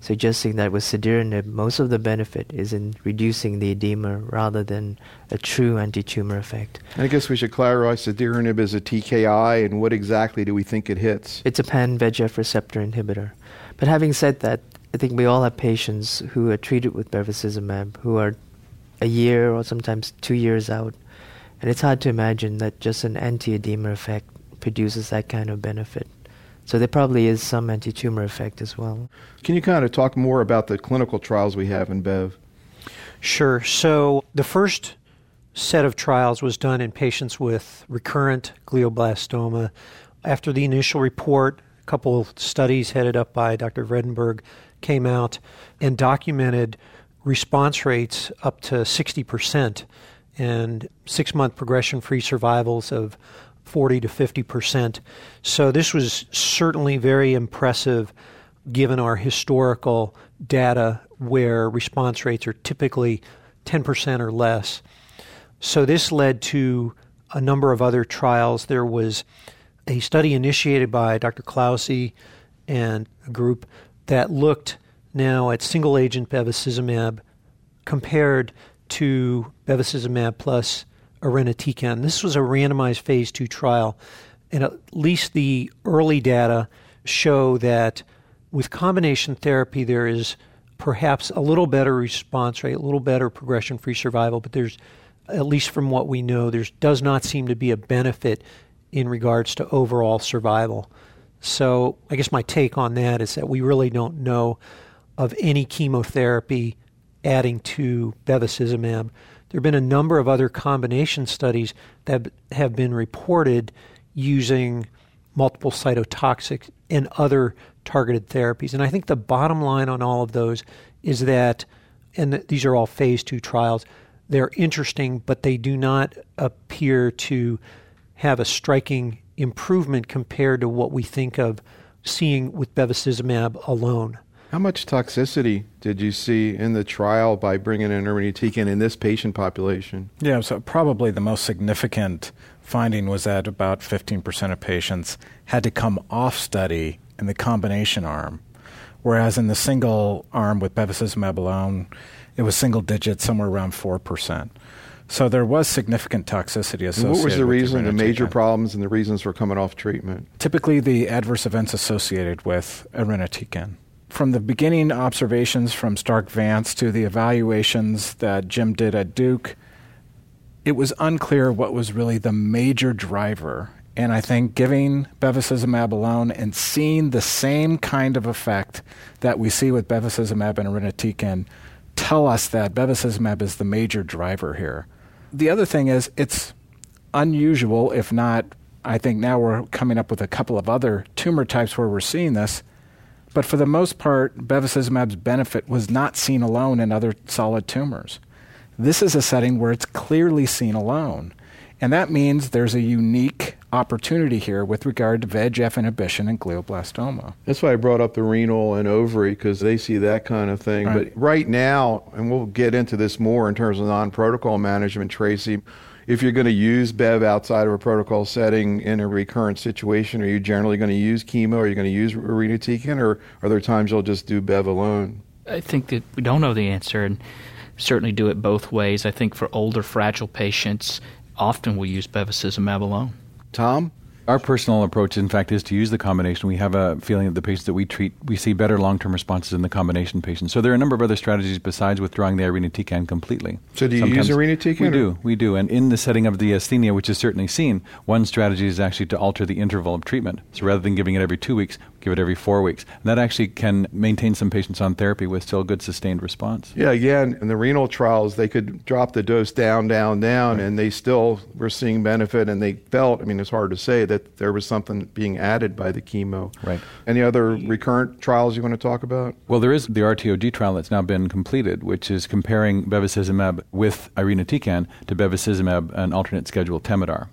suggesting 0.00 0.56
that 0.56 0.72
with 0.72 0.84
cediranib, 0.84 1.44
most 1.44 1.80
of 1.80 1.90
the 1.90 1.98
benefit 1.98 2.50
is 2.52 2.72
in 2.72 2.94
reducing 3.04 3.58
the 3.58 3.70
edema 3.70 4.18
rather 4.18 4.62
than 4.62 4.98
a 5.30 5.38
true 5.38 5.78
anti-tumor 5.78 6.38
effect. 6.38 6.80
I 6.96 7.08
guess 7.08 7.28
we 7.28 7.36
should 7.36 7.52
clarify 7.52 7.94
cediranib 7.94 8.58
is 8.58 8.74
a 8.74 8.80
TKI, 8.80 9.64
and 9.64 9.80
what 9.80 9.92
exactly 9.92 10.44
do 10.44 10.54
we 10.54 10.62
think 10.62 10.88
it 10.88 10.98
hits? 10.98 11.42
It's 11.44 11.58
a 11.58 11.64
pan-VEGF 11.64 12.36
receptor 12.36 12.84
inhibitor. 12.84 13.32
But 13.76 13.88
having 13.88 14.12
said 14.12 14.40
that, 14.40 14.60
I 14.94 14.96
think 14.96 15.12
we 15.12 15.26
all 15.26 15.42
have 15.42 15.56
patients 15.56 16.20
who 16.30 16.50
are 16.50 16.56
treated 16.56 16.94
with 16.94 17.10
bevacizumab 17.10 17.96
who 17.98 18.16
are 18.16 18.36
a 19.00 19.06
year 19.06 19.52
or 19.52 19.62
sometimes 19.62 20.12
two 20.20 20.34
years 20.34 20.70
out. 20.70 20.94
And 21.60 21.70
it's 21.70 21.80
hard 21.80 22.00
to 22.02 22.08
imagine 22.08 22.58
that 22.58 22.80
just 22.80 23.04
an 23.04 23.16
anti-edema 23.16 23.90
effect 23.90 24.26
produces 24.60 25.10
that 25.10 25.28
kind 25.28 25.50
of 25.50 25.60
benefit. 25.60 26.06
So 26.68 26.78
there 26.78 26.86
probably 26.86 27.28
is 27.28 27.42
some 27.42 27.70
anti-tumor 27.70 28.22
effect 28.22 28.60
as 28.60 28.76
well. 28.76 29.08
Can 29.42 29.54
you 29.54 29.62
kind 29.62 29.86
of 29.86 29.90
talk 29.90 30.18
more 30.18 30.42
about 30.42 30.66
the 30.66 30.76
clinical 30.76 31.18
trials 31.18 31.56
we 31.56 31.68
have 31.68 31.88
in 31.88 32.02
Bev? 32.02 32.36
Sure. 33.20 33.64
So 33.64 34.22
the 34.34 34.44
first 34.44 34.96
set 35.54 35.86
of 35.86 35.96
trials 35.96 36.42
was 36.42 36.58
done 36.58 36.82
in 36.82 36.92
patients 36.92 37.40
with 37.40 37.86
recurrent 37.88 38.52
glioblastoma. 38.66 39.70
After 40.24 40.52
the 40.52 40.66
initial 40.66 41.00
report, 41.00 41.62
a 41.80 41.86
couple 41.86 42.20
of 42.20 42.38
studies 42.38 42.90
headed 42.90 43.16
up 43.16 43.32
by 43.32 43.56
Dr. 43.56 43.86
Vredenburgh 43.86 44.40
came 44.82 45.06
out 45.06 45.38
and 45.80 45.96
documented 45.96 46.76
response 47.24 47.86
rates 47.86 48.30
up 48.42 48.60
to 48.60 48.74
60% 48.74 49.84
and 50.36 50.86
six 51.06 51.34
month 51.34 51.56
progression 51.56 52.02
free 52.02 52.20
survivals 52.20 52.92
of 52.92 53.16
40 53.68 54.00
to 54.00 54.08
50%. 54.08 55.00
So 55.42 55.70
this 55.70 55.92
was 55.92 56.24
certainly 56.30 56.96
very 56.96 57.34
impressive 57.34 58.12
given 58.72 58.98
our 58.98 59.16
historical 59.16 60.14
data 60.44 61.00
where 61.18 61.68
response 61.68 62.24
rates 62.24 62.46
are 62.46 62.52
typically 62.52 63.22
10% 63.66 64.20
or 64.20 64.32
less. 64.32 64.82
So 65.60 65.84
this 65.84 66.12
led 66.12 66.40
to 66.42 66.94
a 67.32 67.40
number 67.40 67.72
of 67.72 67.82
other 67.82 68.04
trials. 68.04 68.66
There 68.66 68.84
was 68.84 69.24
a 69.86 70.00
study 70.00 70.34
initiated 70.34 70.90
by 70.90 71.18
Dr. 71.18 71.42
Cloughesy 71.42 72.12
and 72.66 73.08
a 73.26 73.30
group 73.30 73.66
that 74.06 74.30
looked 74.30 74.78
now 75.14 75.50
at 75.50 75.62
single 75.62 75.96
agent 75.96 76.28
bevacizumab 76.28 77.20
compared 77.84 78.52
to 78.88 79.52
bevacizumab 79.66 80.38
plus 80.38 80.84
irinotecan. 81.20 82.02
This 82.02 82.22
was 82.22 82.36
a 82.36 82.40
randomized 82.40 83.00
phase 83.00 83.32
two 83.32 83.46
trial, 83.46 83.98
and 84.50 84.62
at 84.64 84.72
least 84.92 85.32
the 85.32 85.70
early 85.84 86.20
data 86.20 86.68
show 87.04 87.58
that 87.58 88.02
with 88.50 88.70
combination 88.70 89.34
therapy 89.34 89.84
there 89.84 90.06
is 90.06 90.36
perhaps 90.78 91.30
a 91.30 91.40
little 91.40 91.66
better 91.66 91.94
response 91.94 92.62
rate, 92.62 92.76
a 92.76 92.78
little 92.78 93.00
better 93.00 93.30
progression 93.30 93.78
free 93.78 93.94
survival, 93.94 94.40
but 94.40 94.52
there's 94.52 94.78
at 95.28 95.46
least 95.46 95.70
from 95.70 95.90
what 95.90 96.08
we 96.08 96.22
know, 96.22 96.50
there 96.50 96.64
does 96.80 97.02
not 97.02 97.24
seem 97.24 97.48
to 97.48 97.56
be 97.56 97.70
a 97.70 97.76
benefit 97.76 98.42
in 98.92 99.08
regards 99.08 99.54
to 99.56 99.68
overall 99.68 100.18
survival. 100.18 100.90
So 101.40 101.98
I 102.10 102.16
guess 102.16 102.32
my 102.32 102.42
take 102.42 102.78
on 102.78 102.94
that 102.94 103.20
is 103.20 103.34
that 103.34 103.48
we 103.48 103.60
really 103.60 103.90
don't 103.90 104.20
know 104.20 104.58
of 105.18 105.34
any 105.38 105.64
chemotherapy 105.64 106.76
adding 107.24 107.60
to 107.60 108.14
bevacizumab. 108.24 109.10
There 109.48 109.58
have 109.58 109.62
been 109.62 109.74
a 109.74 109.80
number 109.80 110.18
of 110.18 110.28
other 110.28 110.48
combination 110.48 111.26
studies 111.26 111.72
that 112.04 112.30
have 112.52 112.76
been 112.76 112.92
reported 112.92 113.72
using 114.14 114.86
multiple 115.34 115.70
cytotoxics 115.70 116.68
and 116.90 117.08
other 117.12 117.54
targeted 117.84 118.28
therapies. 118.28 118.74
And 118.74 118.82
I 118.82 118.88
think 118.88 119.06
the 119.06 119.16
bottom 119.16 119.62
line 119.62 119.88
on 119.88 120.02
all 120.02 120.22
of 120.22 120.32
those 120.32 120.62
is 121.02 121.20
that, 121.20 121.64
and 122.16 122.34
these 122.48 122.64
are 122.64 122.74
all 122.74 122.86
phase 122.86 123.22
two 123.22 123.40
trials, 123.40 123.86
they're 124.28 124.50
interesting, 124.56 125.20
but 125.20 125.42
they 125.42 125.56
do 125.56 125.76
not 125.76 126.14
appear 126.36 127.10
to 127.10 127.58
have 128.16 128.40
a 128.40 128.44
striking 128.44 129.18
improvement 129.36 130.08
compared 130.08 130.60
to 130.60 130.68
what 130.68 130.92
we 130.92 131.02
think 131.02 131.38
of 131.38 131.62
seeing 132.02 132.52
with 132.52 132.74
bevacizumab 132.74 133.66
alone. 133.66 134.18
How 134.50 134.58
much 134.58 134.86
toxicity 134.86 135.64
did 135.80 136.00
you 136.00 136.10
see 136.10 136.56
in 136.56 136.72
the 136.72 136.82
trial 136.82 137.36
by 137.36 137.58
bringing 137.58 137.90
in 137.90 138.04
irinotecan 138.04 138.66
in 138.66 138.78
this 138.78 138.96
patient 138.96 139.34
population? 139.34 140.08
Yeah, 140.20 140.40
so 140.40 140.60
probably 140.60 141.10
the 141.10 141.20
most 141.20 141.44
significant 141.44 142.32
finding 142.62 143.08
was 143.08 143.24
that 143.24 143.46
about 143.46 143.80
15% 143.80 144.50
of 144.50 144.58
patients 144.58 145.18
had 145.46 145.62
to 145.64 145.70
come 145.70 145.98
off 146.08 146.38
study 146.38 146.98
in 147.18 147.26
the 147.26 147.34
combination 147.34 148.06
arm, 148.06 148.40
whereas 149.02 149.36
in 149.36 149.48
the 149.48 149.54
single 149.54 150.24
arm 150.32 150.60
with 150.60 150.74
bevacizumab 150.74 151.36
alone, 151.36 151.86
it 152.38 152.42
was 152.42 152.56
single 152.56 152.80
digit, 152.80 153.20
somewhere 153.20 153.48
around 153.48 153.72
4%. 153.72 154.48
So 155.08 155.28
there 155.28 155.44
was 155.44 155.68
significant 155.68 156.26
toxicity 156.26 156.88
associated. 156.88 157.16
what 157.16 157.24
was 157.24 157.36
the 157.36 157.44
reason, 157.44 157.84
the, 157.84 157.90
the 157.90 157.96
major 157.96 158.26
problems, 158.26 158.72
and 158.72 158.82
the 158.82 158.88
reasons 158.88 159.20
for 159.20 159.34
coming 159.34 159.58
off 159.58 159.76
treatment? 159.76 160.26
Typically, 160.38 160.80
the 160.80 161.06
adverse 161.08 161.44
events 161.44 161.74
associated 161.74 162.46
with 162.46 162.86
irinotecan 162.94 163.74
from 164.08 164.32
the 164.32 164.40
beginning 164.40 164.90
observations 164.90 165.72
from 165.72 165.96
Stark 165.96 166.30
Vance 166.30 166.74
to 166.74 166.90
the 166.90 167.04
evaluations 167.04 168.14
that 168.14 168.48
Jim 168.48 168.72
did 168.72 168.94
at 168.94 169.14
Duke, 169.14 169.56
it 170.64 170.72
was 170.72 170.92
unclear 170.98 171.52
what 171.52 171.72
was 171.72 171.92
really 171.92 172.18
the 172.18 172.32
major 172.32 172.92
driver. 172.92 173.70
And 173.96 174.12
I 174.12 174.20
think 174.20 174.54
giving 174.54 175.06
bevacizumab 175.20 175.92
alone 175.92 176.30
and 176.30 176.54
seeing 176.54 177.10
the 177.10 177.20
same 177.20 177.78
kind 177.78 178.16
of 178.16 178.26
effect 178.26 178.82
that 179.20 179.38
we 179.38 179.50
see 179.50 179.72
with 179.72 179.88
bevacizumab 179.88 180.58
and 180.58 180.68
irinotecan 180.68 181.46
tell 181.96 182.26
us 182.26 182.48
that 182.48 182.74
bevacizumab 182.74 183.42
is 183.42 183.56
the 183.56 183.64
major 183.64 184.02
driver 184.02 184.54
here. 184.54 184.86
The 185.32 185.50
other 185.50 185.66
thing 185.66 185.88
is 185.88 186.10
it's 186.16 186.54
unusual, 187.12 187.90
if 187.90 188.12
not, 188.12 188.46
I 188.84 188.98
think 188.98 189.18
now 189.18 189.38
we're 189.38 189.64
coming 189.66 189.98
up 189.98 190.10
with 190.10 190.20
a 190.20 190.28
couple 190.28 190.56
of 190.56 190.68
other 190.68 191.04
tumor 191.16 191.44
types 191.44 191.76
where 191.76 191.88
we're 191.88 192.00
seeing 192.00 192.34
this 192.34 192.62
but 193.38 193.44
for 193.44 193.56
the 193.56 193.66
most 193.66 193.98
part, 193.98 194.36
bevacizumab's 194.36 195.14
benefit 195.14 195.68
was 195.68 195.88
not 195.88 196.16
seen 196.16 196.42
alone 196.42 196.80
in 196.80 196.90
other 196.90 197.14
solid 197.28 197.68
tumors. 197.68 198.18
This 198.76 199.00
is 199.00 199.14
a 199.14 199.22
setting 199.22 199.60
where 199.60 199.70
it's 199.70 199.84
clearly 199.84 200.44
seen 200.44 200.74
alone. 200.74 201.32
And 201.80 201.92
that 201.92 202.10
means 202.10 202.50
there's 202.50 202.74
a 202.74 202.80
unique 202.80 203.56
opportunity 203.72 204.40
here 204.40 204.64
with 204.64 204.84
regard 204.84 205.22
to 205.22 205.28
VEGF 205.28 205.78
inhibition 205.78 206.26
in 206.26 206.36
glioblastoma. 206.36 207.34
That's 207.44 207.62
why 207.62 207.74
I 207.74 207.76
brought 207.76 208.00
up 208.00 208.14
the 208.14 208.24
renal 208.24 208.74
and 208.74 208.88
ovary 208.88 209.36
because 209.36 209.60
they 209.60 209.76
see 209.76 209.98
that 209.98 210.24
kind 210.24 210.50
of 210.50 210.60
thing. 210.60 210.86
Right. 210.86 211.14
But 211.14 211.22
right 211.22 211.46
now, 211.46 212.10
and 212.14 212.32
we'll 212.32 212.46
get 212.46 212.74
into 212.74 212.96
this 212.96 213.20
more 213.20 213.48
in 213.48 213.54
terms 213.54 213.78
of 213.78 213.86
non 213.86 214.10
protocol 214.10 214.58
management, 214.58 215.12
Tracy, 215.12 215.62
if 216.08 216.22
you're 216.22 216.32
going 216.32 216.46
to 216.46 216.50
use 216.50 216.90
Bev 216.90 217.22
outside 217.22 217.66
of 217.66 217.72
a 217.74 217.78
protocol 217.78 218.24
setting 218.24 218.80
in 218.80 218.98
a 218.98 219.06
recurrent 219.06 219.58
situation, 219.58 220.22
are 220.22 220.26
you 220.26 220.40
generally 220.40 220.78
going 220.78 220.88
to 220.88 220.96
use 220.96 221.22
chemo? 221.22 221.58
Are 221.58 221.66
you 221.66 221.74
going 221.74 221.84
to 221.84 221.90
use 221.90 222.14
irinotecan, 222.14 222.98
or 222.98 223.20
are 223.42 223.48
there 223.50 223.60
times 223.60 223.90
you'll 223.90 224.00
just 224.00 224.26
do 224.26 224.40
Bev 224.40 224.66
alone? 224.66 225.20
I 225.46 225.60
think 225.60 225.88
that 225.88 226.02
we 226.16 226.22
don't 226.22 226.40
know 226.40 226.54
the 226.54 226.68
answer, 226.68 227.04
and 227.04 227.22
certainly 227.76 228.10
do 228.10 228.28
it 228.28 228.40
both 228.40 228.72
ways. 228.72 229.04
I 229.04 229.10
think 229.10 229.34
for 229.34 229.50
older, 229.52 229.82
fragile 229.82 230.28
patients, 230.28 231.02
often 231.36 231.76
we'll 231.76 231.90
use 231.90 232.06
bevacizumab 232.06 232.80
alone. 232.80 233.12
Tom? 233.52 233.92
Our 234.28 234.38
personal 234.38 234.82
approach, 234.82 235.16
in 235.16 235.26
fact, 235.26 235.52
is 235.52 235.62
to 235.64 235.74
use 235.74 235.88
the 235.88 235.96
combination. 235.96 236.48
We 236.48 236.58
have 236.58 236.74
a 236.74 236.96
feeling 236.96 237.28
that 237.28 237.34
the 237.34 237.40
patients 237.40 237.64
that 237.64 237.72
we 237.72 237.86
treat, 237.86 238.12
we 238.26 238.36
see 238.36 238.52
better 238.52 238.76
long-term 238.76 239.10
responses 239.10 239.54
in 239.54 239.62
the 239.62 239.70
combination 239.70 240.20
patients. 240.20 240.52
So 240.52 240.60
there 240.60 240.70
are 240.70 240.74
a 240.74 240.78
number 240.78 240.94
of 240.94 241.00
other 241.00 241.16
strategies 241.16 241.58
besides 241.58 241.98
withdrawing 241.98 242.36
the 242.36 242.44
irinotecan 242.44 243.08
completely. 243.08 243.58
So 243.74 243.88
do 243.88 243.96
you 243.96 244.02
Sometimes 244.02 244.28
use 244.28 244.36
irinotecan? 244.36 244.80
We 244.80 244.90
do, 244.90 245.18
we 245.22 245.34
do. 245.34 245.56
And 245.56 245.70
in 245.70 245.88
the 245.88 245.96
setting 245.96 246.26
of 246.26 246.36
the 246.36 246.52
asthenia, 246.52 246.94
which 246.94 247.08
is 247.08 247.16
certainly 247.16 247.46
seen, 247.46 247.80
one 248.04 248.26
strategy 248.26 248.66
is 248.66 248.78
actually 248.78 249.06
to 249.06 249.18
alter 249.18 249.46
the 249.46 249.60
interval 249.60 249.94
of 249.94 250.04
treatment. 250.04 250.40
So 250.52 250.66
rather 250.66 250.80
than 250.80 250.94
giving 250.94 251.14
it 251.14 251.22
every 251.22 251.38
two 251.38 251.56
weeks, 251.56 251.78
give 252.00 252.12
it 252.12 252.18
every 252.18 252.34
four 252.34 252.62
weeks. 252.62 252.84
That 253.04 253.18
actually 253.18 253.48
can 253.48 253.86
maintain 253.92 254.34
some 254.34 254.50
patients 254.50 254.80
on 254.80 254.94
therapy 254.94 255.26
with 255.26 255.42
still 255.42 255.64
good 255.64 255.82
sustained 255.82 256.22
response. 256.22 256.72
Yeah, 256.76 256.90
again, 256.90 257.38
in 257.40 257.48
the 257.48 257.56
renal 257.56 257.88
trials, 257.88 258.36
they 258.36 258.48
could 258.48 258.84
drop 258.84 259.12
the 259.12 259.22
dose 259.22 259.52
down, 259.52 259.88
down, 259.88 260.20
down, 260.20 260.58
right. 260.58 260.64
and 260.64 260.78
they 260.78 260.90
still 260.90 261.40
were 261.54 261.70
seeing 261.70 262.02
benefit, 262.02 262.48
and 262.48 262.62
they 262.62 262.74
felt, 262.74 263.20
I 263.20 263.24
mean, 263.24 263.40
it's 263.40 263.50
hard 263.50 263.70
to 263.70 263.76
say, 263.76 264.04
that 264.04 264.36
there 264.38 264.52
was 264.52 264.66
something 264.66 265.06
being 265.14 265.38
added 265.38 265.76
by 265.76 265.92
the 265.92 266.02
chemo. 266.02 266.54
Right. 266.62 266.80
Any 267.06 267.22
other 267.22 267.56
recurrent 267.56 268.20
trials 268.20 268.56
you 268.56 268.62
want 268.62 268.74
to 268.74 268.78
talk 268.78 269.02
about? 269.02 269.34
Well, 269.48 269.60
there 269.60 269.72
is 269.72 269.86
the 269.86 270.00
RTOG 270.00 270.52
trial 270.52 270.74
that's 270.74 270.90
now 270.90 271.02
been 271.02 271.28
completed, 271.28 271.82
which 271.82 272.10
is 272.10 272.26
comparing 272.26 272.84
bevacizumab 272.84 273.62
with 273.72 274.10
irinotecan 274.16 274.86
to 275.06 275.16
bevacizumab 275.16 275.92
and 275.92 276.14
alternate 276.14 276.48
schedule 276.48 276.80
Temodar. 276.80 277.28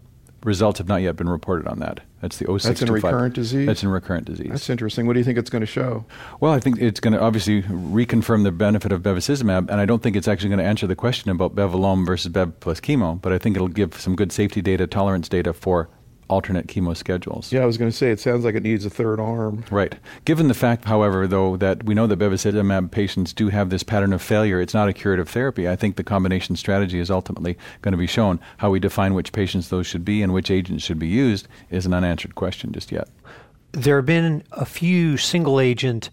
Results 0.46 0.78
have 0.78 0.88
not 0.88 1.02
yet 1.02 1.16
been 1.16 1.28
reported 1.28 1.68
on 1.68 1.80
that. 1.80 2.02
That's 2.22 2.38
the 2.38 2.46
06 2.46 2.64
That's 2.64 2.82
in 2.84 2.92
recurrent 2.92 3.34
disease? 3.34 3.66
That's 3.66 3.82
in 3.82 3.90
recurrent 3.90 4.26
disease. 4.26 4.50
That's 4.50 4.70
interesting. 4.70 5.08
What 5.08 5.14
do 5.14 5.20
you 5.20 5.24
think 5.24 5.40
it's 5.40 5.50
going 5.50 5.62
to 5.62 5.66
show? 5.66 6.06
Well, 6.40 6.52
I 6.54 6.60
think 6.60 6.80
it's 6.80 7.00
going 7.00 7.14
to 7.14 7.20
obviously 7.20 7.64
reconfirm 7.64 8.44
the 8.44 8.52
benefit 8.52 8.92
of 8.92 9.02
bevacizumab, 9.02 9.72
and 9.72 9.82
I 9.82 9.86
don't 9.86 10.04
think 10.04 10.16
it's 10.16 10.28
actually 10.28 10.50
going 10.50 10.60
to 10.60 10.66
answer 10.66 10.86
the 10.86 10.96
question 10.96 11.32
about 11.32 11.56
bev 11.56 11.74
alone 11.74 12.06
versus 12.06 12.32
bev 12.32 12.60
plus 12.60 12.80
chemo, 12.80 13.20
but 13.20 13.34
I 13.34 13.40
think 13.40 13.56
it'll 13.56 13.68
give 13.68 14.00
some 14.00 14.16
good 14.16 14.32
safety 14.32 14.62
data, 14.62 14.86
tolerance 14.86 15.28
data 15.28 15.52
for 15.52 15.90
alternate 16.28 16.68
chemo 16.68 16.96
schedules. 16.96 17.52
Yeah, 17.52 17.62
I 17.62 17.66
was 17.66 17.78
going 17.78 17.92
to 17.92 17.96
say 17.96 18.12
it 18.12 18.20
sounds 18.20 18.44
like 18.46 18.56
it 18.56 18.64
needs 18.64 18.86
a 18.86 18.90
third 18.90 19.20
arm. 19.20 19.64
Right. 19.70 19.96
Given 20.26 20.48
the 20.48 20.54
fact, 20.54 20.86
however, 20.86 21.28
though, 21.28 21.58
that 21.58 21.84
we 21.84 21.94
know 21.94 22.08
that 22.08 22.20
bevacizumab 22.20 22.92
patients 22.92 23.34
do 23.34 23.50
have 23.50 23.70
this 23.70 23.84
pattern 23.84 24.14
of 24.14 24.22
failure, 24.22 24.60
it's 24.60 24.74
not 24.74 24.90
a 24.90 24.94
curative 24.94 25.30
therapy. 25.30 25.70
I 25.70 25.76
think 25.76 25.96
the 25.96 26.04
combination 26.04 26.56
strategy 26.56 27.00
is 27.00 27.12
ultimately 27.12 27.58
going 27.82 27.92
to 27.94 27.98
be 27.98 28.08
shown. 28.08 28.40
How 28.58 28.72
we 28.72 28.80
define 28.80 29.14
which 29.14 29.32
patients 29.32 29.70
those 29.70 29.88
should 29.88 30.06
be 30.06 30.22
and 30.22 30.34
which 30.34 30.50
agents 30.50 30.84
should 30.84 31.00
be 31.00 31.08
used 31.08 31.48
is 31.70 31.86
an 31.86 31.94
unanswered 31.94 32.36
question 32.36 32.72
just 32.72 32.92
yet. 32.92 33.08
There 33.72 33.98
have 33.98 34.06
been 34.06 34.44
a 34.52 34.66
few 34.66 35.18
single 35.18 35.60
agent 35.60 36.10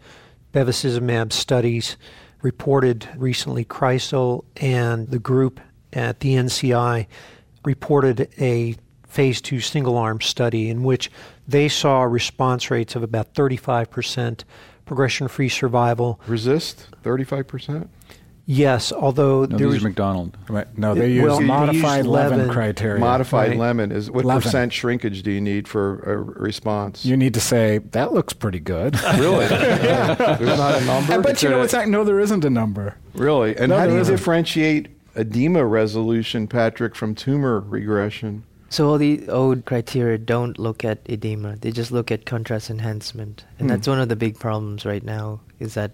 bevacizumab 0.53 1.33
studies 1.33 1.97
reported 2.43 3.09
recently. 3.17 3.65
Kreisl 3.65 4.45
and 4.57 5.09
the 5.09 5.19
group 5.19 5.61
at 5.93 6.21
the 6.21 6.35
NCI 6.35 7.07
reported 7.65 8.29
a 8.39 8.77
phase 9.13 9.41
two 9.43 9.61
single 9.61 9.99
arm 9.99 10.21
study 10.23 10.71
in 10.71 10.83
which 10.83 11.11
they 11.47 11.69
saw 11.69 12.03
response 12.03 12.71
rates 12.71 12.97
of 12.97 13.03
about 13.03 13.35
35%, 13.35 14.45
progression 14.87 15.29
free 15.29 15.49
survival. 15.51 16.19
RECIST, 16.27 16.87
35%? 17.05 17.89
Yes, 18.45 18.91
although 18.93 19.43
no, 19.43 19.47
there 19.47 19.59
these 19.59 19.67
was 19.77 19.85
are 19.85 19.89
Macdonald. 19.89 20.37
Right. 20.49 20.67
No, 20.77 20.95
they 20.95 21.11
use 21.13 21.25
Well, 21.25 21.39
they 21.39 21.45
modified 21.45 21.99
use 21.99 22.07
Levin 22.09 22.39
Levin. 22.39 22.53
criteria. 22.53 22.99
Modified 23.01 23.51
Right. 23.51 23.59
lemon 23.59 23.93
is 23.93 24.11
what 24.11 24.25
Levin. 24.25 24.43
percent 24.43 24.73
shrinkage 24.73 25.23
do 25.23 25.31
you 25.31 25.41
need 25.41 25.69
for 25.69 26.01
a 26.01 26.17
response? 26.17 27.05
You 27.05 27.17
need 27.17 27.35
to 27.35 27.41
say 27.41 27.79
that 27.93 28.13
looks 28.13 28.33
pretty 28.33 28.59
good. 28.59 29.01
really? 29.19 29.47
There's 29.49 30.59
not 30.59 30.81
a 30.81 30.85
number. 30.85 31.21
but 31.23 31.41
you 31.43 31.51
know 31.51 31.57
It's 31.63 31.73
what's 31.73 31.85
that? 31.85 31.89
No, 31.89 32.03
there 32.03 32.19
isn't 32.19 32.45
a 32.45 32.51
number. 32.51 32.97
Really? 33.15 33.57
And 33.57 33.69
No, 33.71 33.79
how 33.79 33.87
do 33.87 33.93
you 33.95 34.01
isn't. 34.01 34.13
differentiate 34.17 34.89
edema 35.15 35.65
resolution, 35.65 36.49
Patrick, 36.49 36.97
from 36.97 37.15
tumor 37.15 37.61
regression? 37.61 38.43
So 38.73 38.89
all 38.89 38.97
the 38.97 39.29
old 39.29 39.67
criteria 39.67 40.17
don't 40.17 40.59
look 40.59 40.83
at 40.83 41.01
edema; 41.05 41.57
they 41.57 41.73
just 41.73 41.93
look 41.93 42.11
at 42.11 42.25
contrast 42.25 42.71
enhancement, 42.71 43.45
and 43.59 43.69
Hmm. 43.69 43.69
that's 43.69 43.87
one 43.87 44.01
of 44.01 44.09
the 44.09 44.17
big 44.17 44.39
problems 44.39 44.87
right 44.87 45.05
now. 45.05 45.41
Is 45.61 45.75
that 45.75 45.91